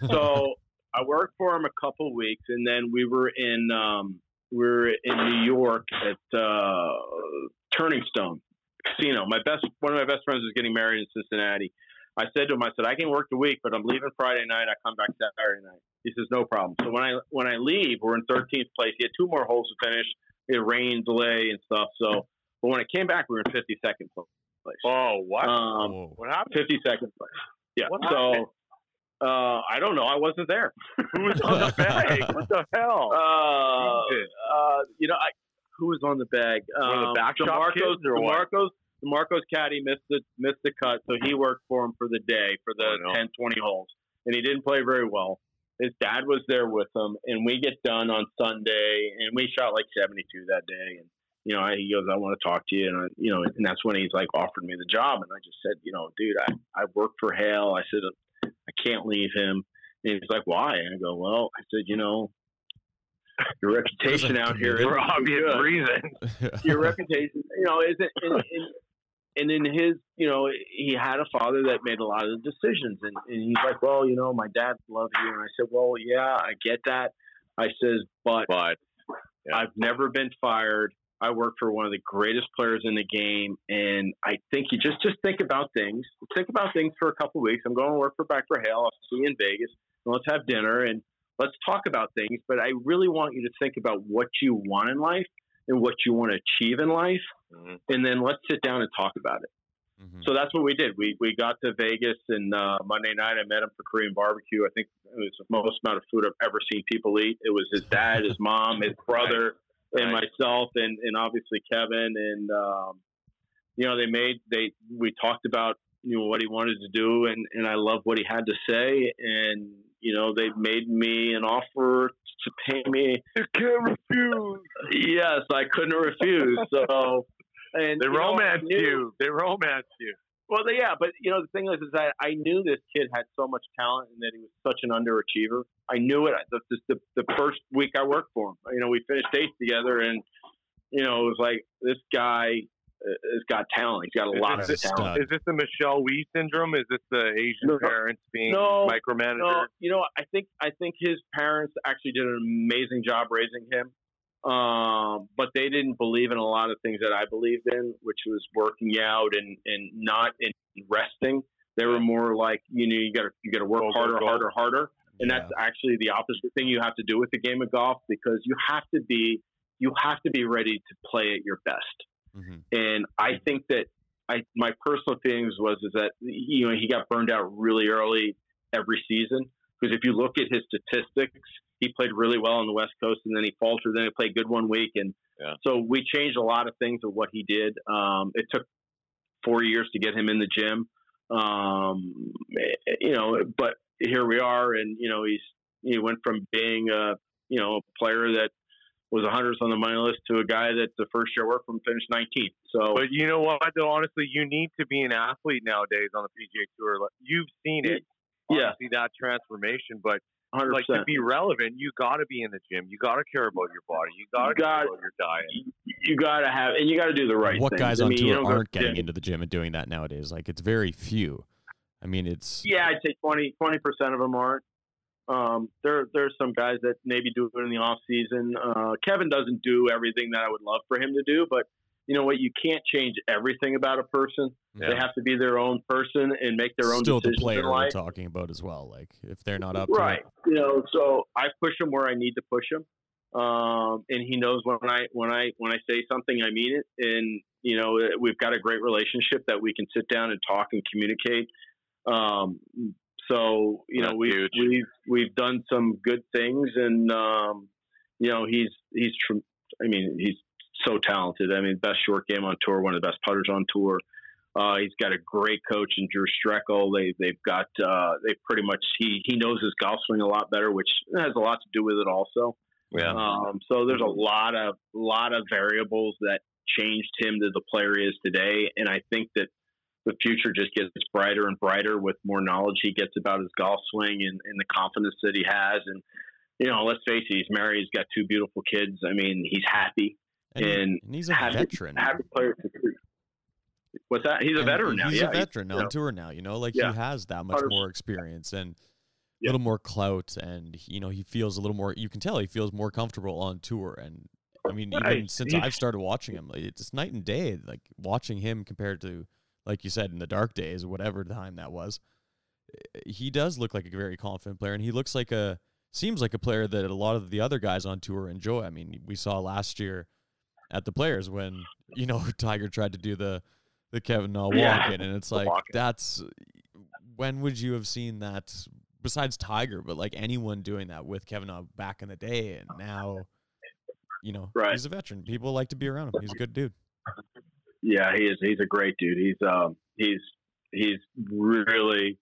[0.10, 0.54] so
[0.94, 4.20] I worked for him a couple weeks, and then we were in um,
[4.52, 6.92] we were in New York at uh,
[7.76, 8.40] Turning Stone
[8.84, 9.26] Casino.
[9.26, 11.72] My best one of my best friends was getting married in Cincinnati.
[12.18, 14.44] I said to him, I said, I can work the week, but I'm leaving Friday
[14.46, 14.66] night.
[14.66, 15.78] I come back Saturday night.
[16.02, 16.74] He says, no problem.
[16.82, 18.94] So when I when I leave, we're in 13th place.
[18.98, 20.06] He had two more holes to finish.
[20.48, 21.88] It rained, delay, and stuff.
[22.00, 22.26] So,
[22.62, 24.76] but when I came back, we were in 52nd place.
[24.84, 25.46] oh, what?
[25.48, 26.12] Um, Whoa.
[26.16, 26.56] what happened?
[26.56, 27.38] 52nd place.
[27.76, 27.86] Yeah.
[27.88, 28.46] What so, happened?
[29.20, 30.04] uh, I don't know.
[30.04, 30.72] I wasn't there.
[31.12, 32.34] Who was on the bag?
[32.34, 33.10] What the hell?
[33.12, 35.30] Uh, uh, you know, I,
[35.78, 36.62] who was on the bag?
[36.76, 38.50] Of the Um, back DiMarco's, kids or what?
[38.50, 38.70] DiMarco's,
[39.04, 42.58] DiMarco's caddy missed the missed the cut, so he worked for him for the day
[42.64, 43.14] for the Oh, no.
[43.14, 43.88] 10, 20 holes,
[44.26, 45.40] and he didn't play very well.
[45.80, 49.74] His dad was there with him, and we get done on Sunday, and we shot
[49.74, 51.06] like seventy two that day, and
[51.44, 53.64] you know, he goes, "I want to talk to you," and I, you know, and
[53.64, 56.36] that's when he's like offered me the job, and I just said, you know, dude,
[56.40, 57.76] I I work for Hale.
[57.78, 58.00] I said
[58.44, 59.62] I can't leave him,
[60.02, 60.74] and he's like, why?
[60.78, 62.32] And I go, well, I said, you know,
[63.62, 65.60] your reputation out here is For obvious good.
[65.60, 66.12] reasons.
[66.64, 68.10] Your reputation, you know, isn't.
[68.22, 68.74] And, and,
[69.36, 72.50] and in his, you know, he had a father that made a lot of the
[72.50, 75.68] decisions, and, and he's like, well, you know, my dad loves you, and I said,
[75.70, 77.12] well, yeah, I get that.
[77.56, 78.76] I says, but But
[79.46, 79.56] Yeah.
[79.56, 80.92] I've never been fired.
[81.20, 84.78] I work for one of the greatest players in the game, and I think you
[84.78, 86.04] just just think about things.
[86.36, 87.62] Think about things for a couple of weeks.
[87.66, 88.82] I'm going to work for back for Hale.
[88.84, 89.70] I'll see you in Vegas,
[90.06, 91.02] and let's have dinner and
[91.38, 92.40] let's talk about things.
[92.48, 95.26] But I really want you to think about what you want in life
[95.68, 97.20] and what you want to achieve in life,
[97.52, 97.80] Mhm.
[97.88, 99.50] and then let's sit down and talk about it.
[100.02, 100.24] Mhm.
[100.24, 100.96] So that's what we did.
[100.96, 104.64] We we got to Vegas and uh, Monday night I met him for Korean barbecue.
[104.64, 107.38] I think it was the most amount of food I've ever seen people eat.
[107.42, 109.56] It was his dad, his mom, his brother,
[109.94, 110.24] and Right.
[110.38, 112.14] myself, and and obviously Kevin.
[112.16, 113.00] And um,
[113.76, 117.26] you know they made they we talked about you know what he wanted to do,
[117.26, 119.12] and and I love what he had to say.
[119.18, 122.10] And you know they made me an offer
[122.44, 123.22] to pay me.
[123.36, 124.60] you can't refuse.
[124.92, 126.58] Yes, I couldn't refuse.
[126.72, 127.26] So.
[127.74, 129.12] And They know, romanced you.
[129.20, 130.14] They romanced you.
[130.48, 133.08] well, they- yeah, but you know the thing is, is that I knew this kid
[133.14, 135.64] had so much talent and that he was such an underachiever.
[135.90, 136.34] I knew it.
[136.50, 140.00] The, the, the, first week I worked for him, you know, we finished eighth together,
[140.00, 140.22] and
[140.90, 142.62] you know, it was like this guy
[143.04, 144.06] has got talent.
[144.12, 145.14] He's got a lot this of a talent.
[145.14, 145.22] stud.
[145.22, 146.74] Is this the Michelle Wie syndrome?
[146.74, 147.88] Is this the Asian No, no.
[147.88, 149.38] parents being No, micromanagers?
[149.38, 153.66] No, you know, I think I think his parents actually did an amazing job raising
[153.72, 153.92] him.
[154.44, 158.18] Um, but they didn't believe in a lot of things that I believed in, which
[158.26, 160.52] was working out and, and not in
[160.88, 161.42] resting.
[161.76, 164.26] They were more like, you know, you gotta you gotta work Go, go, harder, go.
[164.26, 164.90] harder, harder.
[165.20, 165.40] And Yeah.
[165.40, 168.40] that's actually the opposite thing you have to do with the game of golf because
[168.44, 169.42] you have to be
[169.80, 171.84] you have to be ready to play at your best.
[172.38, 173.86] Hmm And I think that
[174.28, 178.36] I my personal feelings was is that you know he got burned out really early
[178.74, 181.38] every season because if you look at his statistics,
[181.80, 183.94] he played really well on the West Coast and then he faltered.
[183.94, 185.54] Then he played good one week, and Yeah.
[185.66, 187.76] so we changed a lot of things of what he did.
[187.88, 188.66] Um, it took
[189.44, 190.88] four years to get him in the gym,
[191.30, 192.32] um,
[193.00, 195.40] you know, but here we are, and you know he's
[195.82, 197.14] he went from being a
[197.48, 198.50] you know a player that
[199.10, 201.64] was a hundredth on the money list to a guy that the first year worked
[201.66, 202.52] from finished 19th.
[202.74, 203.62] So But you know what?
[203.74, 207.00] Though honestly, you need to be an athlete nowadays on the PGA Tour.
[207.00, 208.02] Like, You've seen it.
[208.50, 208.72] Yeah.
[208.80, 210.20] See that transformation, but
[210.54, 210.72] 100%.
[210.72, 212.86] like to be relevant, you got to be in the gym.
[212.88, 214.10] You got to care about your body.
[214.16, 215.44] You got to You care got- about your diet.
[216.02, 217.80] you got to have, and you got to do the right what things.
[217.80, 219.00] guys I on mean, tour don't aren't to getting gym.
[219.00, 220.32] into the gym and doing that nowadays?
[220.32, 221.44] Like it's very few.
[222.02, 224.64] I mean, it's Yeah, I'd say 20 percent of them aren't.
[225.28, 228.54] Um, there there's some guys that maybe do it in the off season.
[228.56, 231.66] Uh, Kevin doesn't do everything that I would love for him to do, but
[232.06, 232.38] you know what?
[232.38, 234.50] You can't change everything about a person.
[234.74, 237.60] They have to be their own person and make their own still the decisions player
[237.60, 238.88] in we're talking about as well.
[238.90, 242.06] Like if they're not up, to right it, you know so i push him where
[242.06, 242.84] i need to push him
[243.40, 246.86] um, and he knows when i when i when i say something i mean it
[246.98, 250.68] and you know we've got a great relationship that we can sit down and talk
[250.72, 251.48] and communicate
[252.06, 252.60] um,
[253.30, 254.50] so you know we've huge.
[254.58, 257.68] we've we've done some good things and um,
[258.18, 259.38] you know he's he's tr-
[259.84, 260.36] i mean he's
[260.86, 263.64] so talented i mean best short game on tour one of the best putters on
[263.74, 263.98] tour
[264.58, 266.90] uh, he's got a great coach in Drew Steckel.
[266.92, 270.50] They they've got uh, they pretty much he he knows his golf swing a lot
[270.50, 272.56] better, which has a lot to do with it also.
[272.90, 273.12] Yeah.
[273.12, 276.40] Um, so there's a lot of lot of variables that
[276.78, 279.48] changed him to the player he is today, and I think that
[280.06, 283.80] the future just gets brighter and brighter with more knowledge he gets about his golf
[283.92, 285.80] swing and, and the confidence that he has.
[285.86, 286.02] And
[286.58, 288.98] you know, let's face it, he's married, he's got two beautiful kids.
[289.08, 290.16] I mean, he's happy.
[290.54, 291.96] and, and and he's a happy, veteran.
[291.96, 292.56] Happy player.
[294.08, 294.42] What's that?
[294.42, 295.08] He's a veteran now.
[295.10, 295.88] He's yeah, a he's- veteran you on know.
[295.88, 296.30] tour now.
[296.30, 296.92] You know, like Yeah.
[296.92, 298.76] he has that much more experience and a
[299.40, 299.48] Yeah.
[299.50, 301.94] little more clout, and you know he feels a little more.
[301.96, 303.98] You can tell he feels more comfortable on tour.
[304.02, 304.28] And
[304.68, 305.30] I mean, even Right.
[305.30, 307.58] since I've started watching him, it's night and day.
[307.64, 309.26] Like watching him compared to,
[309.68, 312.00] like you said, in the dark days, whatever time that was.
[312.74, 315.60] eh, He does look like a very confident player, and he looks like a
[315.92, 318.62] seems like a player that a lot of the other guys on tour enjoy.
[318.64, 320.06] I mean, we saw last year
[320.70, 323.42] at the Players when you know Tiger tried to do the
[323.92, 326.22] the Kevin Na walk Yeah, in, and it's like that's
[327.16, 328.54] when would you have seen that
[329.02, 332.76] besides Tiger, but like anyone doing that with Kevin Na back in the day, and
[332.78, 333.26] now
[334.22, 334.72] you know Right.
[334.72, 335.22] he's a veteran.
[335.24, 336.20] People like to be around him.
[336.20, 336.72] He's a good dude.
[337.82, 338.38] Yeah, he is.
[338.40, 339.18] He's a great dude.
[339.18, 340.20] He's um he's
[340.72, 340.98] he's
[341.30, 342.18] really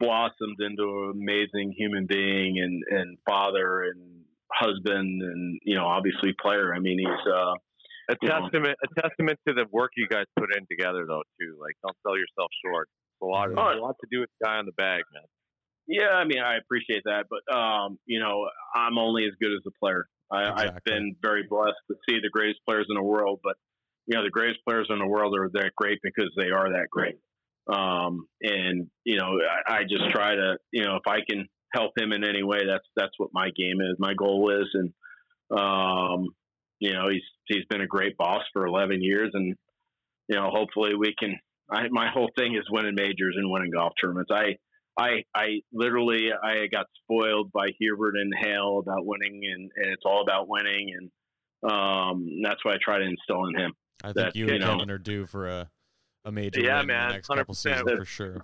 [0.00, 6.34] blossomed into an amazing human being and and father and husband and you know obviously
[6.40, 6.74] player.
[6.74, 7.54] I mean he's uh
[8.10, 8.40] A you know.
[8.42, 11.22] testament, a testament to the work you guys put in together, though.
[11.40, 12.88] Too, like, don't sell yourself short.
[13.14, 13.72] It's a lot, of, Oh.
[13.72, 15.22] a lot to do with the guy on the bag, man.
[15.86, 16.10] yeah.
[16.12, 19.72] I mean I appreciate that, but um you know I'm only as good as the
[19.80, 20.06] player.
[20.30, 20.92] I, I've Exactly.
[20.92, 23.56] been very blessed to see the greatest players in the world, but
[24.06, 26.88] you know the greatest players in the world are that great because they are that
[26.90, 27.16] great.
[27.72, 31.92] Um, and you know, I, I just try to, you know, if I can help
[31.96, 33.96] him in any way, that's that's what my game is.
[33.98, 34.92] My goal is, and
[35.58, 36.28] um,
[36.78, 39.56] you know, he's he's been a great boss for 11 years, and
[40.28, 41.38] you know, hopefully we can.
[41.70, 44.30] I, my whole thing is winning majors and winning golf tournaments.
[44.30, 44.56] I
[44.98, 50.04] I I literally I got spoiled by Hubert and Hale about winning, and, and it's
[50.04, 53.72] all about winning, and um, that's what I try to instill in him.
[54.02, 55.70] I think That, you and know- Kevin are due for a
[56.26, 57.56] a major Yeah, win in man, the next couple 100%.
[57.56, 58.36] seasons for sure.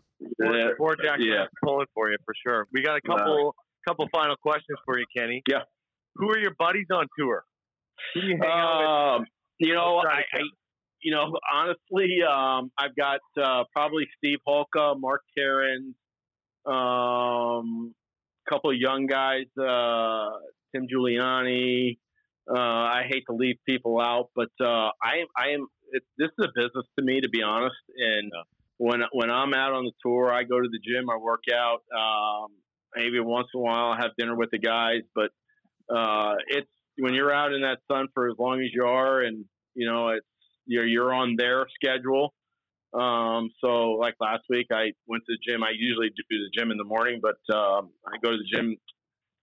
[0.44, 1.46] Uh, Four Jack yeah.
[1.64, 2.68] pulling for you for sure.
[2.72, 3.54] We got a couple,
[3.88, 5.42] couple final questions for you, Kenny.
[5.48, 5.60] Yeah.
[6.16, 7.42] Who are your buddies on tour?
[8.12, 9.26] Who you hang out Um,
[9.58, 10.40] you know, I, I,
[11.00, 15.94] you know, honestly, um, I've got uh, probably Steve Holka, Mark Karen,
[16.66, 17.94] um,
[18.46, 20.30] a couple of young guys, uh,
[20.74, 21.98] Tim Giuliani.
[22.52, 25.66] Uh, I hate to leave people out, but uh, I, I am.
[25.92, 27.76] It, this is a business to me, to be honest.
[27.96, 28.32] And
[28.78, 31.82] when when I'm out on the tour, I go to the gym, I work out.
[31.96, 32.48] Um,
[32.96, 35.30] maybe once in a while, I have dinner with the guys, but
[35.94, 39.44] uh, it's when you're out in that sun for as long as you are, and
[39.74, 40.26] you know it's
[40.66, 42.32] you're you're on their schedule.
[42.92, 45.62] Um, so like last week, I went to the gym.
[45.62, 48.76] I usually do the gym in the morning, but um, I go to the gym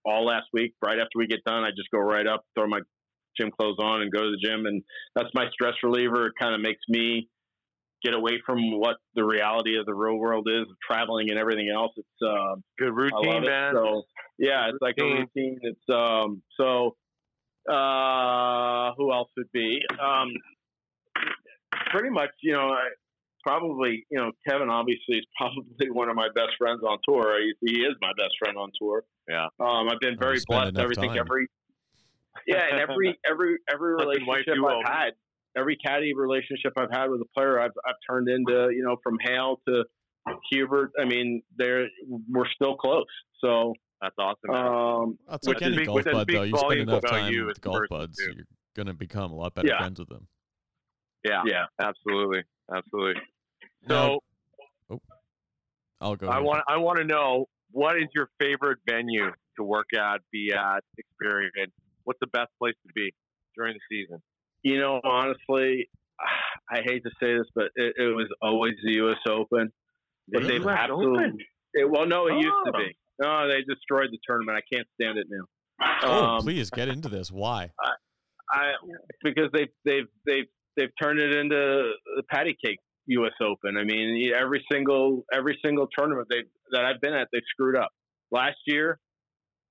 [0.04, 0.74] all last week.
[0.84, 2.80] Right after we get done, I just go right up, throw my
[3.40, 4.66] gym clothes on, and go to the gym.
[4.66, 4.82] And
[5.14, 6.26] that's my stress reliever.
[6.26, 7.28] It kind of makes me
[8.04, 11.68] get away from what the reality of the real world is, of traveling and everything
[11.74, 11.92] else.
[11.96, 13.46] It's uh, Good I love routine, it.
[13.46, 13.74] man.
[13.74, 14.02] So
[14.38, 15.28] yeah, it's like a Routine.
[15.34, 15.58] routine.
[15.62, 16.96] It's um so
[17.68, 19.80] Uh, who else would be?
[20.00, 20.28] Um,
[21.92, 22.88] pretty much, you know, I,
[23.44, 27.36] probably, you know, Kevin obviously is probably one of my best friends on tour.
[27.40, 29.04] He, he is my best friend on tour.
[29.28, 29.46] Yeah.
[29.60, 30.78] Um, I've been very blessed.
[30.78, 31.18] Everything, time.
[31.18, 31.46] every
[32.46, 34.56] yeah, and every every every relationship.
[34.64, 35.10] I've had,
[35.56, 39.18] every caddy relationship I've had with a player, I've I've turned into, you know, from
[39.22, 39.84] Hale to
[40.50, 40.92] Hubert.
[41.00, 41.86] I mean, they're
[42.30, 43.04] we're still close.
[43.44, 44.38] So, That's awesome.
[44.50, 44.66] man.
[44.66, 46.42] um, That's Which like any speak- golf bud, though.
[46.42, 48.32] You spend enough time you with a golf buds, too.
[48.36, 49.78] you're gonna become a lot better Yeah.
[49.78, 50.26] friends with them.
[51.24, 51.64] yeah, yeah.
[51.80, 52.42] absolutely,
[52.74, 53.20] absolutely.
[53.88, 54.20] Now-
[54.88, 55.00] So
[56.00, 56.28] I'll go.
[56.28, 56.44] I ahead.
[56.44, 60.84] want I want to know what is your favorite venue to work at, be at,
[60.96, 61.72] experience.
[62.08, 63.12] What's the best place to be
[63.54, 64.22] during the season?
[64.62, 65.90] You know, honestly,
[66.70, 69.18] I hate to say this, but it, it was always the U.S.
[69.28, 69.70] Open.
[70.32, 71.24] But The they've US absolutely.
[71.24, 71.38] Open?
[71.74, 72.78] It, well, no, it used to Oh.
[72.78, 72.96] be.
[73.20, 74.56] No, they destroyed the tournament.
[74.56, 75.44] I can't stand it now.
[76.02, 77.30] Oh, Um, please get into this.
[77.30, 77.70] Why?
[78.50, 78.72] I
[79.22, 80.46] because they've they've they've
[80.78, 82.78] they've turned it into the patty cake
[83.08, 83.32] U.S.
[83.42, 83.76] Open.
[83.76, 87.90] I mean, every single every single tournament they that I've been at, they've screwed up.
[88.30, 88.98] Last year,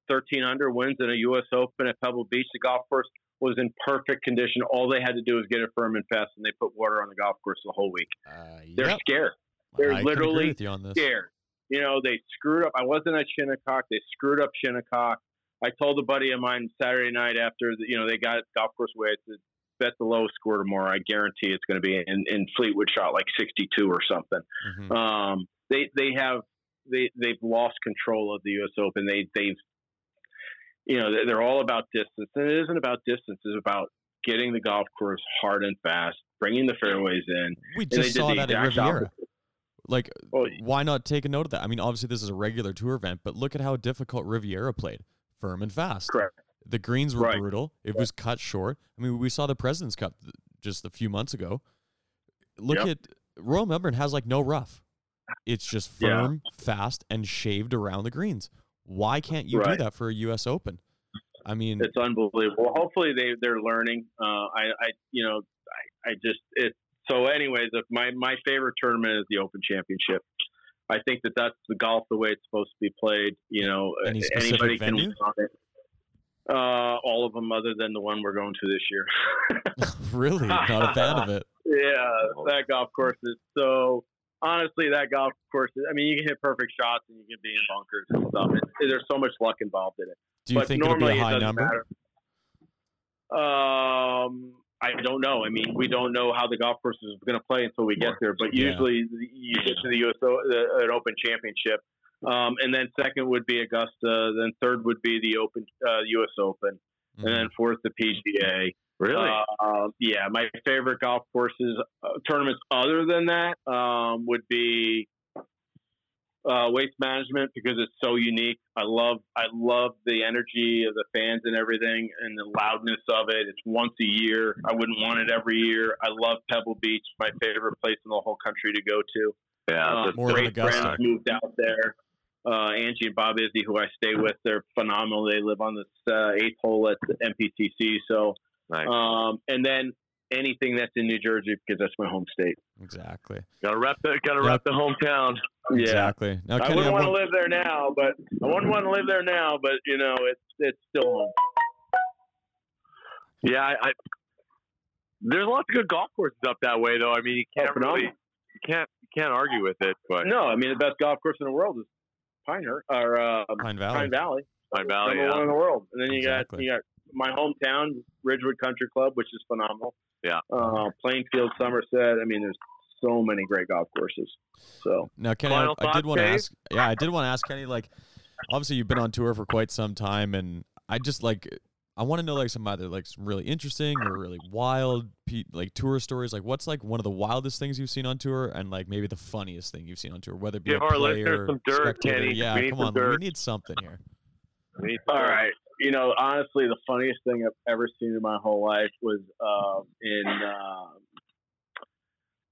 [0.07, 1.43] thirteen under wins in a U.S.
[1.53, 2.47] Open at Pebble Beach.
[2.53, 3.07] The golf course
[3.39, 4.61] was in perfect condition.
[4.71, 7.01] All they had to do was get it firm and fast, and they put water
[7.01, 8.07] on the golf course the whole week.
[8.27, 8.99] Uh, They're yep.
[9.07, 9.31] scared.
[9.77, 11.29] they're I literally you scared.
[11.69, 12.71] You know, they screwed up.
[12.75, 13.85] I wasn't at Shinnecock.
[13.91, 15.19] They screwed up Shinnecock.
[15.63, 18.71] I told a buddy of mine Saturday night after, the, you know, they got golf
[18.77, 19.09] course way.
[19.09, 19.37] I said,
[19.79, 20.89] bet the lowest score tomorrow.
[20.91, 24.39] I guarantee it's going to be in, in Fleetwood shot like 62 or something.
[24.79, 24.95] Mhm.
[24.95, 26.41] Um, they they have
[26.89, 28.71] they they've lost control of the U.S.
[28.79, 29.05] Open.
[29.05, 29.57] They they've
[30.87, 33.39] you know they're- all about distance, and it isn't about distance.
[33.43, 33.89] It's about
[34.23, 37.55] getting the golf course hard and fast, bringing the fairways in.
[37.77, 39.11] We they just did saw that at Riviera.
[39.87, 41.63] Like, oh, Well, why not take a note of that?
[41.63, 44.73] I mean, obviously this is a regular tour event, but look at how difficult Riviera
[44.73, 45.05] played,
[45.39, 46.09] firm and fast.
[46.11, 46.33] Correct.
[46.65, 47.39] The greens were Right.
[47.39, 47.73] brutal.
[47.85, 48.77] It was cut short.
[48.97, 50.15] I mean, we saw the President's Cup
[50.61, 51.61] just a few months ago.
[52.59, 52.87] Look Yep.
[52.87, 52.97] at
[53.37, 54.83] Royal Melbourne has like no rough.
[55.45, 56.09] It's just Yeah.
[56.21, 58.49] firm, fast, and shaved around the greens.
[58.87, 60.47] Why can't you do that for a U.S.
[60.47, 60.79] Open?
[61.45, 62.71] I mean, It's unbelievable.
[62.75, 64.05] Hopefully they they're learning.
[64.19, 65.41] Uh, I I you know
[66.05, 66.73] I, I just it.
[67.09, 70.21] So anyways, if my my favorite tournament is the Open Championship.
[70.89, 73.35] I think that that's the golf the way it's supposed to be played.
[73.49, 75.03] You know, Any specific anybody venue?
[75.11, 75.51] can win it.
[76.49, 79.05] Uh, all of them, other than the one we're going to this year.
[80.13, 81.43] really not a fan of it.
[81.65, 82.05] yeah,
[82.45, 84.05] that golf course is so.
[84.41, 85.71] Honestly, that golf course.
[85.75, 88.27] Is, I mean, you can hit perfect shots and you can be in bunkers and
[88.29, 88.51] stuff.
[88.53, 90.17] It's, there's so much luck involved in it.
[90.45, 91.61] Do you but think it'll be normally a it high doesn't number?
[91.63, 91.85] matter.
[93.31, 95.43] Um, I don't know.
[95.43, 97.95] I mean, we don't know how the golf course is going to play until we
[97.95, 98.35] get there.
[98.37, 98.69] But Yeah.
[98.69, 101.81] usually, you get to the US O- the, an Open Championship,
[102.25, 103.89] um, and then second would be Augusta.
[104.37, 106.29] Then third would be the Open uh, U.S.
[106.39, 106.79] Open,
[107.19, 107.25] Mhm.
[107.25, 108.73] and then fourth the PGA.
[108.99, 109.29] Really?
[109.59, 115.07] Uh, yeah, my favorite golf courses uh, tournaments other than that um, would be
[116.49, 118.57] uh, waste management because it's so unique.
[118.75, 123.29] I love I love the energy of the fans and everything and the loudness of
[123.29, 123.47] it.
[123.47, 124.55] It's once a year.
[124.65, 125.97] I wouldn't want it every year.
[126.01, 129.33] I love Pebble Beach, my favorite place in the whole country to go to.
[129.69, 131.95] yeah, Uh, More great friends moved out there.
[132.45, 135.25] Uh, Angie and Bob Izzy, who I stay with, they're phenomenal.
[135.29, 137.97] They live on this uh, eighth hole at the MPTC.
[138.09, 138.35] So,
[138.69, 138.87] nice.
[138.87, 139.93] um, and then
[140.31, 142.55] anything that's in New Jersey because that's my home state.
[142.81, 143.39] Exactly.
[143.63, 144.49] gotta rep the gotta Yep.
[144.49, 145.35] rep the hometown.
[145.71, 146.39] Exactly.
[146.45, 148.13] Now, I wouldn't want to live there now, but
[148.43, 151.31] I wouldn't want to live there now, but you know, it's it's still home.
[153.43, 153.91] Yeah, I, I
[155.21, 157.11] there's lots of good golf courses up that way though.
[157.13, 157.95] I mean, you can't phenomenal.
[157.95, 159.95] really you can't you can't argue with it.
[160.09, 161.85] But No, I mean the best golf course in the world is
[162.45, 163.97] Pinehurst or uh, Pine Valley.
[163.99, 164.41] Pine Valley,
[164.75, 165.33] Pine Valley, number yeah.
[165.33, 165.87] one in the world.
[165.93, 166.57] And then you Exactly.
[166.57, 166.81] got you got
[167.13, 169.93] my hometown, Ridgewood Country Club, which is phenomenal.
[170.23, 170.39] Yeah.
[170.51, 172.17] Uh, Plainfield, Somerset.
[172.21, 172.57] I mean, there's
[173.03, 174.29] so many great golf courses.
[174.83, 176.51] So Now, Kenny, I, I did want to ask.
[176.71, 177.65] Yeah, I did want to ask Kenny.
[177.65, 177.89] Like,
[178.51, 181.47] obviously, you've been on tour for quite some time, and I just like,
[181.95, 185.45] I want to know like some either like some really interesting or really wild pe-
[185.51, 186.33] like tour stories.
[186.33, 189.07] Like, what's like one of the wildest things you've seen on tour, and like maybe
[189.07, 191.47] the funniest thing you've seen on tour, whether it be Give a our player, listeners
[191.47, 192.19] some dirt, spectator.
[192.19, 192.33] Kenny.
[192.33, 193.99] Yeah, We come some on, we need something here.
[194.79, 195.53] We need All to- right.
[195.79, 199.83] You know, honestly, the funniest thing I've ever seen in my whole life was um,
[200.01, 200.93] in um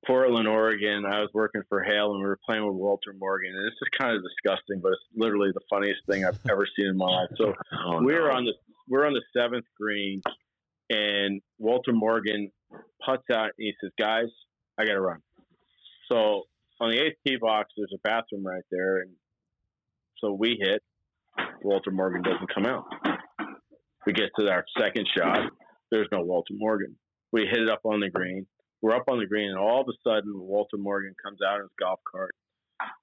[0.06, 1.04] Portland, Oregon.
[1.06, 3.52] I was working for Hale, and we were playing with Walter Morgan.
[3.56, 6.86] And this is kind of disgusting, but it's literally the funniest thing I've ever seen
[6.88, 7.30] in my life.
[7.38, 7.54] So
[7.86, 8.36] Oh, we're no.
[8.36, 8.54] on the
[8.88, 10.22] we're on the seventh green,
[10.92, 12.52] and Walter Morgan
[13.04, 14.28] puts out, and he says, "Guys,
[14.78, 15.22] I got to run."
[16.12, 16.44] So
[16.80, 19.10] on the eighth tee box, there's a bathroom right there, and
[20.20, 20.84] so we hit.
[21.64, 22.86] Walter Morgan doesn't come out.
[24.06, 25.52] We get to our second shot.
[25.92, 26.96] There's no Walter Morgan.
[27.32, 28.46] We hit it up on the green.
[28.82, 31.62] We're up on the green, and all of a sudden, Walter Morgan comes out in
[31.64, 32.32] his golf cart,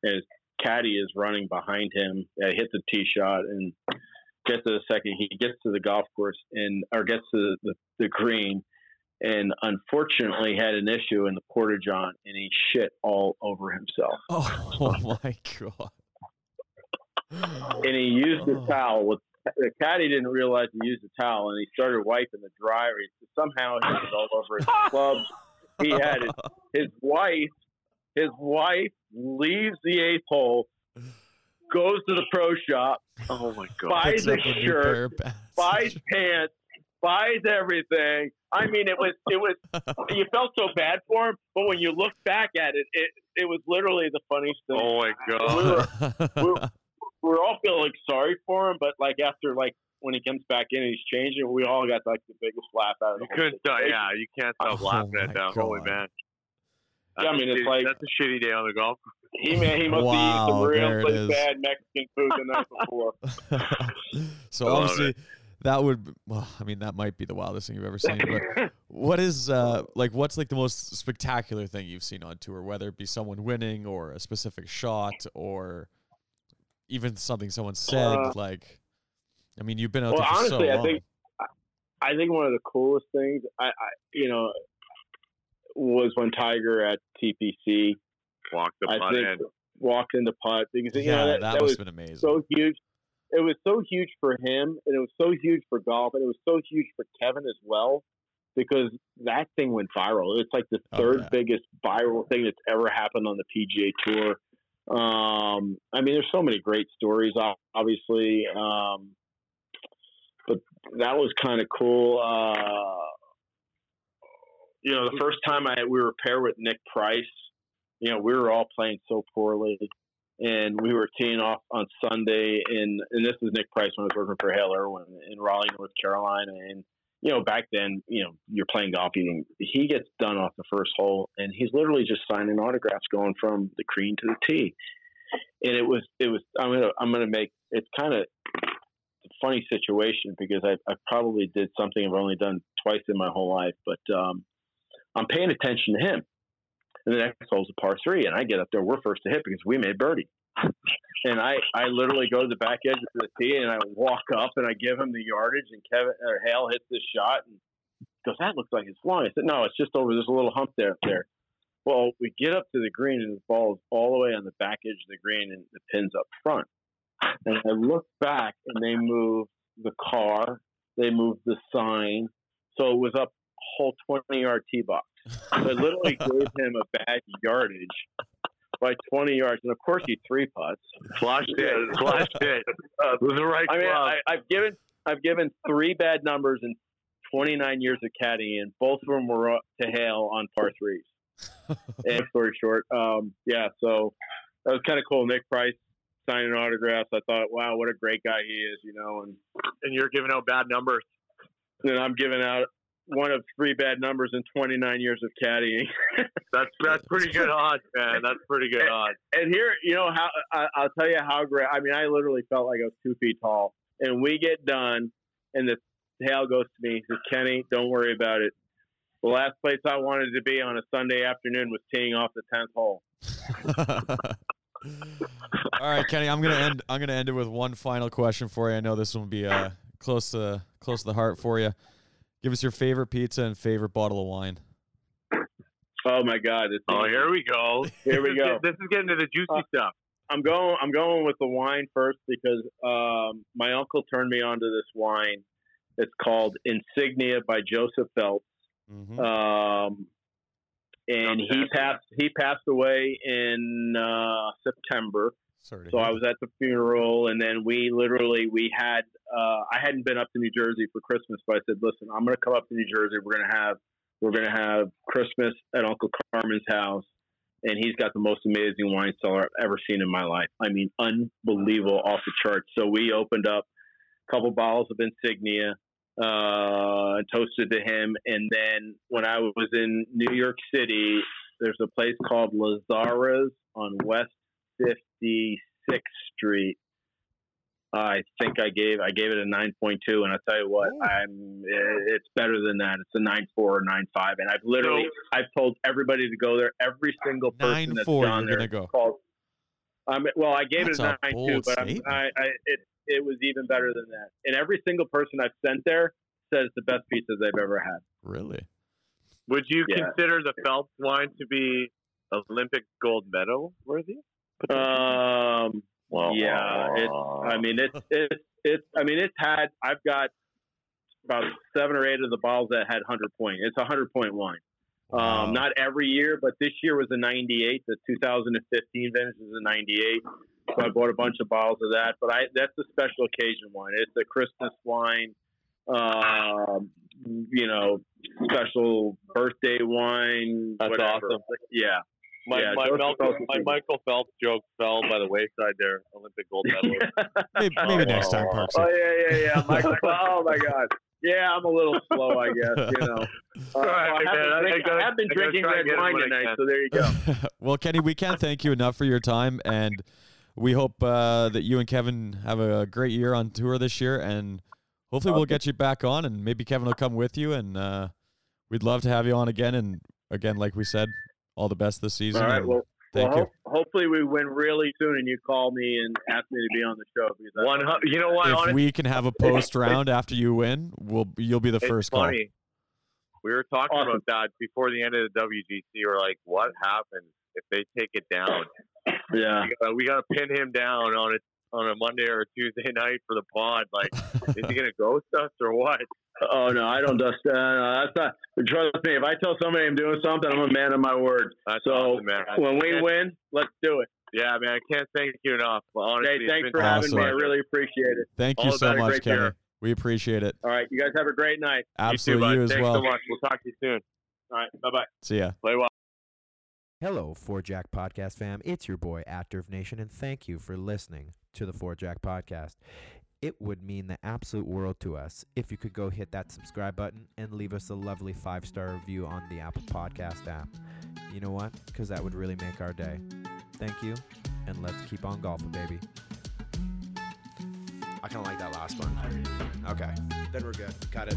[0.03, 0.23] and his
[0.63, 2.25] caddy is running behind him.
[2.41, 3.73] He hits a tee shot and
[4.47, 5.15] gets to the second.
[5.19, 8.63] He gets to the golf course and or gets to the, the green,
[9.21, 14.21] and unfortunately had an issue in the porta john, and he shit all over himself.
[14.31, 15.91] Oh, oh my god!
[17.85, 18.67] and he used the Oh.
[18.67, 19.19] towel with
[19.57, 22.93] the caddy didn't realize he used the towel and he started wiping the dryer.
[23.01, 25.25] He, somehow he was all over his clubs.
[25.83, 26.31] He had his,
[26.73, 27.51] his wife.
[28.15, 30.67] His wife leaves the eighth hole,
[31.73, 33.89] goes to the pro shop, Oh my god.
[33.91, 35.39] buys a up a new shirt, pair of pants.
[35.57, 36.55] buys pants,
[37.01, 38.31] buys everything.
[38.53, 39.57] I mean, it was it was
[40.11, 43.45] you felt so bad for him, but when you look back at it, it it
[43.47, 44.79] was literally the funniest thing.
[44.79, 45.57] Oh my god.
[46.37, 46.69] we were- we're
[47.23, 50.83] all feeling like sorry for him, but like after like when he comes back in
[50.83, 53.61] and he's changing, we all got like the biggest laugh out of You whole couldn't
[53.61, 53.81] stop.
[53.87, 55.53] Yeah, you can't stop Oh laughing at that.
[55.55, 55.87] Holy God.
[55.87, 56.07] man.
[57.21, 58.99] Yeah, I mean, That's a it's shitty- like- that's a shitty day on the golf.
[59.35, 61.29] He man, he must Wow, have eaten some there it really is.
[61.29, 63.15] bad Mexican food the night before.
[64.51, 65.15] so I love obviously
[65.63, 68.73] that would well i mean that might be the wildest thing you've ever seen but
[68.89, 72.89] what is uh like what's like the most spectacular thing you've seen on tour whether
[72.89, 75.89] it be someone winning or a specific shot or
[76.93, 78.79] even something someone said Uh, like
[79.59, 81.03] i mean you've been out well, there for honestly, so I long think
[82.01, 84.53] I think one of the coolest things I, I you know
[85.75, 87.95] was when Tiger at TPC
[88.53, 89.39] walked the I butt think in.
[89.79, 92.77] walked into putt because you yeah know that, that, must was been amazing so huge.
[93.31, 96.27] It was so huge for him, and it was so huge for golf, and it
[96.27, 98.05] was so huge for Kevin as well,
[98.57, 98.91] because
[99.25, 100.39] that thing went viral.
[100.39, 101.29] It's like the Oh, third yeah.
[101.31, 104.37] biggest viral thing that's ever happened on the PGA Tour.
[104.91, 107.35] Um, I mean, there's so many great stories,
[107.75, 109.11] obviously, um,
[110.47, 110.59] but
[110.99, 112.19] that was kind of cool.
[112.19, 112.97] Uh,
[114.83, 117.23] you know, the first time I we were paired with Nick Price,
[118.01, 119.79] you know, we were all playing so poorly
[120.41, 122.61] and we were teeing off on Sunday.
[122.69, 125.69] And and this is Nick Price when I was working for Hale Irwin in Raleigh,
[125.79, 126.53] North Carolina.
[126.53, 126.85] And
[127.23, 129.13] you know, back then, you know, you're playing golf.
[129.15, 133.35] You he gets done off the first hole, and he's literally just signing autographs, going
[133.41, 134.75] from the green to the tee.
[135.63, 139.65] And it was it was I'm gonna I'm gonna make it's kind of a funny
[139.71, 143.75] situation because I I probably did something I've only done twice in my whole life,
[143.87, 144.45] but um,
[145.15, 146.23] I'm paying attention to him.
[147.07, 148.83] And the next hole's a par three, and I get up there.
[148.83, 150.29] We're first to hit because we made birdie.
[151.25, 154.25] And I, I literally go to the back edge of the tee, and I walk
[154.37, 157.57] up, and I give him the yardage, and Kevin or Hale hits this shot, and
[158.27, 160.15] goes, "That looks like it's long." I said, "No, it's just over.
[160.15, 161.27] There's a little hump there." Up there.
[161.85, 164.45] Well, we get up to the green, and the ball is all the way on
[164.45, 166.67] the back edge of the green, and the pin's up front.
[167.45, 169.47] And I look back, and they move
[169.81, 170.61] the car,
[170.97, 172.29] they moved the sign,
[172.77, 175.07] so it was up a whole 20 yard tee box.
[175.29, 177.87] So I literally gave him a bad yardage
[178.83, 180.83] by 20 yards, and of course he three putts.
[181.19, 181.97] Flushed it.
[181.97, 182.65] Flushed it.
[183.03, 184.13] Uh, With the right I mean, glove.
[184.27, 184.73] I, I've given
[185.07, 186.75] I've given three bad numbers in
[187.33, 191.05] 29 years of caddying, and both of them were up to Hale on par threes.
[192.05, 194.13] and story short, um, yeah, so
[194.65, 195.27] that was kind of cool.
[195.27, 195.73] Nick Price
[196.29, 197.09] signing autographs.
[197.13, 199.35] I thought, wow, what a great guy he is, you know, and
[199.85, 201.05] and you're giving out bad numbers.
[201.83, 202.67] then I'm giving out
[203.07, 205.87] one of three bad numbers in 29 years of caddying.
[206.53, 208.21] That's that's pretty good odds, man.
[208.23, 209.17] That's pretty good odds.
[209.33, 211.67] and here, you know how I, I'll tell you how great.
[211.73, 213.73] I mean, I literally felt like I was two feet tall.
[214.01, 215.11] And we get done,
[215.55, 215.77] and the
[216.23, 216.97] tail goes to me.
[216.97, 218.53] He says, "Kenny, don't worry about it.
[219.23, 222.43] The last place I wanted to be on a Sunday afternoon was teeing off the
[222.53, 223.03] tenth hole."
[225.81, 226.83] All right, Kenny, I'm gonna end.
[226.87, 228.77] I'm gonna end it with one final question for you.
[228.77, 231.73] I know this one will be uh, close to close to the heart for you.
[232.43, 234.59] Give us your favorite pizza and favorite bottle of wine.
[236.05, 236.71] Oh my God!
[236.73, 237.85] This Oh, here we go.
[238.05, 238.59] Here we This is go.
[238.61, 239.93] This is getting to the juicy Uh, stuff.
[240.29, 240.77] I'm going.
[240.83, 245.45] I'm going with the wine first because um, my uncle turned me onto this wine.
[245.99, 248.45] It's called Insignia by Joseph Phelps.
[248.91, 249.19] Mhm.
[249.21, 250.07] Um,
[251.07, 252.05] and he passed.
[252.19, 255.35] He passed away in uh, September.
[255.63, 255.89] Sorry.
[255.91, 259.03] So I was at the funeral, and then we literally we had.
[259.35, 262.25] Uh, I hadn't been up to New Jersey for Christmas, but I said, "Listen, I'm
[262.25, 263.17] going to come up to New Jersey.
[263.23, 263.77] We're going to have
[264.21, 267.05] we're going to have Christmas at Uncle Carmen's house."
[267.65, 270.49] And he's got the most amazing wine cellar I've ever seen in my life.
[270.61, 272.67] I mean, unbelievable, off the charts.
[272.77, 273.67] So we opened up
[274.29, 275.77] a couple bottles of Insignia,
[276.21, 278.17] uh, and toasted to him.
[278.27, 281.21] And then when I was in New York City,
[281.61, 284.33] there's a place called Lazara's on West
[284.81, 286.01] 56th
[286.37, 286.79] Street.
[287.95, 290.71] I think I gave I gave it a nine point two, and I tell you
[290.71, 290.89] what.
[291.03, 292.97] I'm it's better than that.
[293.01, 296.57] It's a nine four or nine five, and I've literally I've told everybody to go
[296.57, 296.73] there.
[296.81, 298.87] Every single person Nine that's four, gone you're there gonna go.
[298.87, 299.17] called.
[300.07, 301.89] Um, well, I gave That's it a a nine two, but I'm.
[302.09, 304.29] I, I it it was even better than that.
[304.47, 306.15] And every single person I've sent there
[306.53, 307.99] says the best pizzas they've ever had.
[308.23, 308.61] Really?
[309.49, 310.05] Would you Yeah.
[310.07, 311.93] consider the Phelps wine to be
[312.33, 314.17] Olympic gold medal worthy?
[314.71, 315.83] Um,
[316.35, 317.13] yeah, it's.
[317.13, 318.85] I mean, it's it's it's.
[318.97, 319.67] I mean, it's had.
[319.83, 320.31] I've got
[321.25, 321.45] about
[321.77, 323.59] seven or eight of the bottles that had hundred point.
[323.63, 324.59] It's a hundred point wine.
[325.13, 325.45] Wow.
[325.45, 327.83] Um, not every year, but this year was a 98.
[327.87, 330.23] The 2015 vintage is a 98.
[330.71, 332.15] So I bought a bunch of bottles of that.
[332.21, 333.93] But I that's a special occasion wine.
[333.99, 335.35] It's a Christmas wine.
[335.87, 336.91] Um,
[337.51, 338.01] you know,
[338.45, 340.77] special birthday wine.
[340.79, 341.27] That's whatever.
[341.27, 341.43] awesome.
[341.71, 342.01] Yeah.
[342.47, 346.03] My Yeah, my, those- Malcolm, my Michael Phelps joke fell by the wayside there.
[346.17, 346.97] Olympic gold medal.
[347.59, 348.75] maybe, maybe next time, Oh, Parks.
[348.79, 349.65] Oh yeah, yeah, yeah.
[349.69, 350.89] Michael, oh my God.
[351.23, 352.93] Yeah, I'm a little slow, I guess.
[353.01, 353.27] You know.
[353.75, 355.87] Uh, All right, I, have man, been I, I have been I drinking red and
[355.87, 356.57] get it wine tonight, can.
[356.57, 357.11] so there you go.
[357.61, 360.03] well, Kenny, we can't thank you enough for your time, and
[360.57, 364.19] we hope uh, that you and Kevin have a great year on tour this year,
[364.19, 364.63] and
[365.13, 368.09] hopefully we'll get you back on, and maybe Kevin will come with you, and uh,
[368.71, 369.75] we'd love to have you on again.
[369.75, 371.11] And again, like we said,
[371.55, 372.43] all the best this season.
[372.43, 372.65] All right.
[372.67, 372.83] Well,
[373.15, 373.45] thank well you.
[373.65, 376.83] ho- hopefully we win really soon, and you call me and ask me to be
[376.83, 377.29] on the show.
[377.37, 378.49] Because One, hu- you know what?
[378.49, 381.77] if honestly, we can have a post round after you win, we'll you'll be the
[381.77, 382.25] it's first call.
[382.25, 382.51] funny.
[383.45, 384.09] We were talking Awesome.
[384.11, 385.83] about that before the end of the WGC.
[386.07, 387.27] We're like, what happens
[387.57, 388.65] if they take it down?
[389.35, 389.65] yeah.
[389.67, 391.39] We gotta, we gotta pin him down on a
[391.77, 393.87] on a Monday or a Tuesday night for the pod.
[393.93, 394.11] Like,
[394.57, 395.99] is he gonna ghost us or what?
[396.51, 397.37] Oh no, I don't dust.
[397.47, 398.35] Uh, no, that's not.
[398.67, 399.17] Trust me.
[399.17, 401.55] If I tell somebody I'm doing something, I'm a man of my word.
[401.67, 402.45] That's So, awesome, man.
[402.57, 404.09] When we win, let's do it.
[404.33, 405.85] yeah, man, I can't thank you enough.
[405.95, 407.23] Honestly, Hey, thanks been for having me.
[407.23, 408.27] I really appreciate it.
[408.37, 409.37] Thank All you so much, Kenny.
[409.41, 409.57] year.
[409.81, 410.55] We appreciate it.
[410.65, 411.85] All right, you guys have a great night.
[411.99, 412.95] Absolutely, you, too, you, as Thanks well.
[412.95, 413.21] so much.
[413.29, 414.01] We'll talk to you soon.
[414.53, 415.05] All right, bye bye.
[415.23, 415.53] See ya.
[415.61, 415.89] Play well.
[417.01, 418.61] Hello, Four Jack Podcast fam.
[418.65, 422.23] It's your boy, Actor of Nation, and thank you for listening to the Four Jack
[422.23, 422.77] Podcast.
[423.43, 426.95] It would mean the absolute world to us if you could go hit that subscribe
[426.95, 430.69] button and leave us a lovely five star review on the Apple Podcast app.
[431.35, 431.73] You know what?
[431.87, 433.19] Because that would really make our day.
[433.79, 434.15] Thank you,
[434.69, 435.99] and let's keep on golfing, baby.
[438.23, 439.45] I kind of like that last one.
[439.89, 440.15] Okay,
[440.53, 440.95] then we're good.
[441.11, 441.37] Cut it.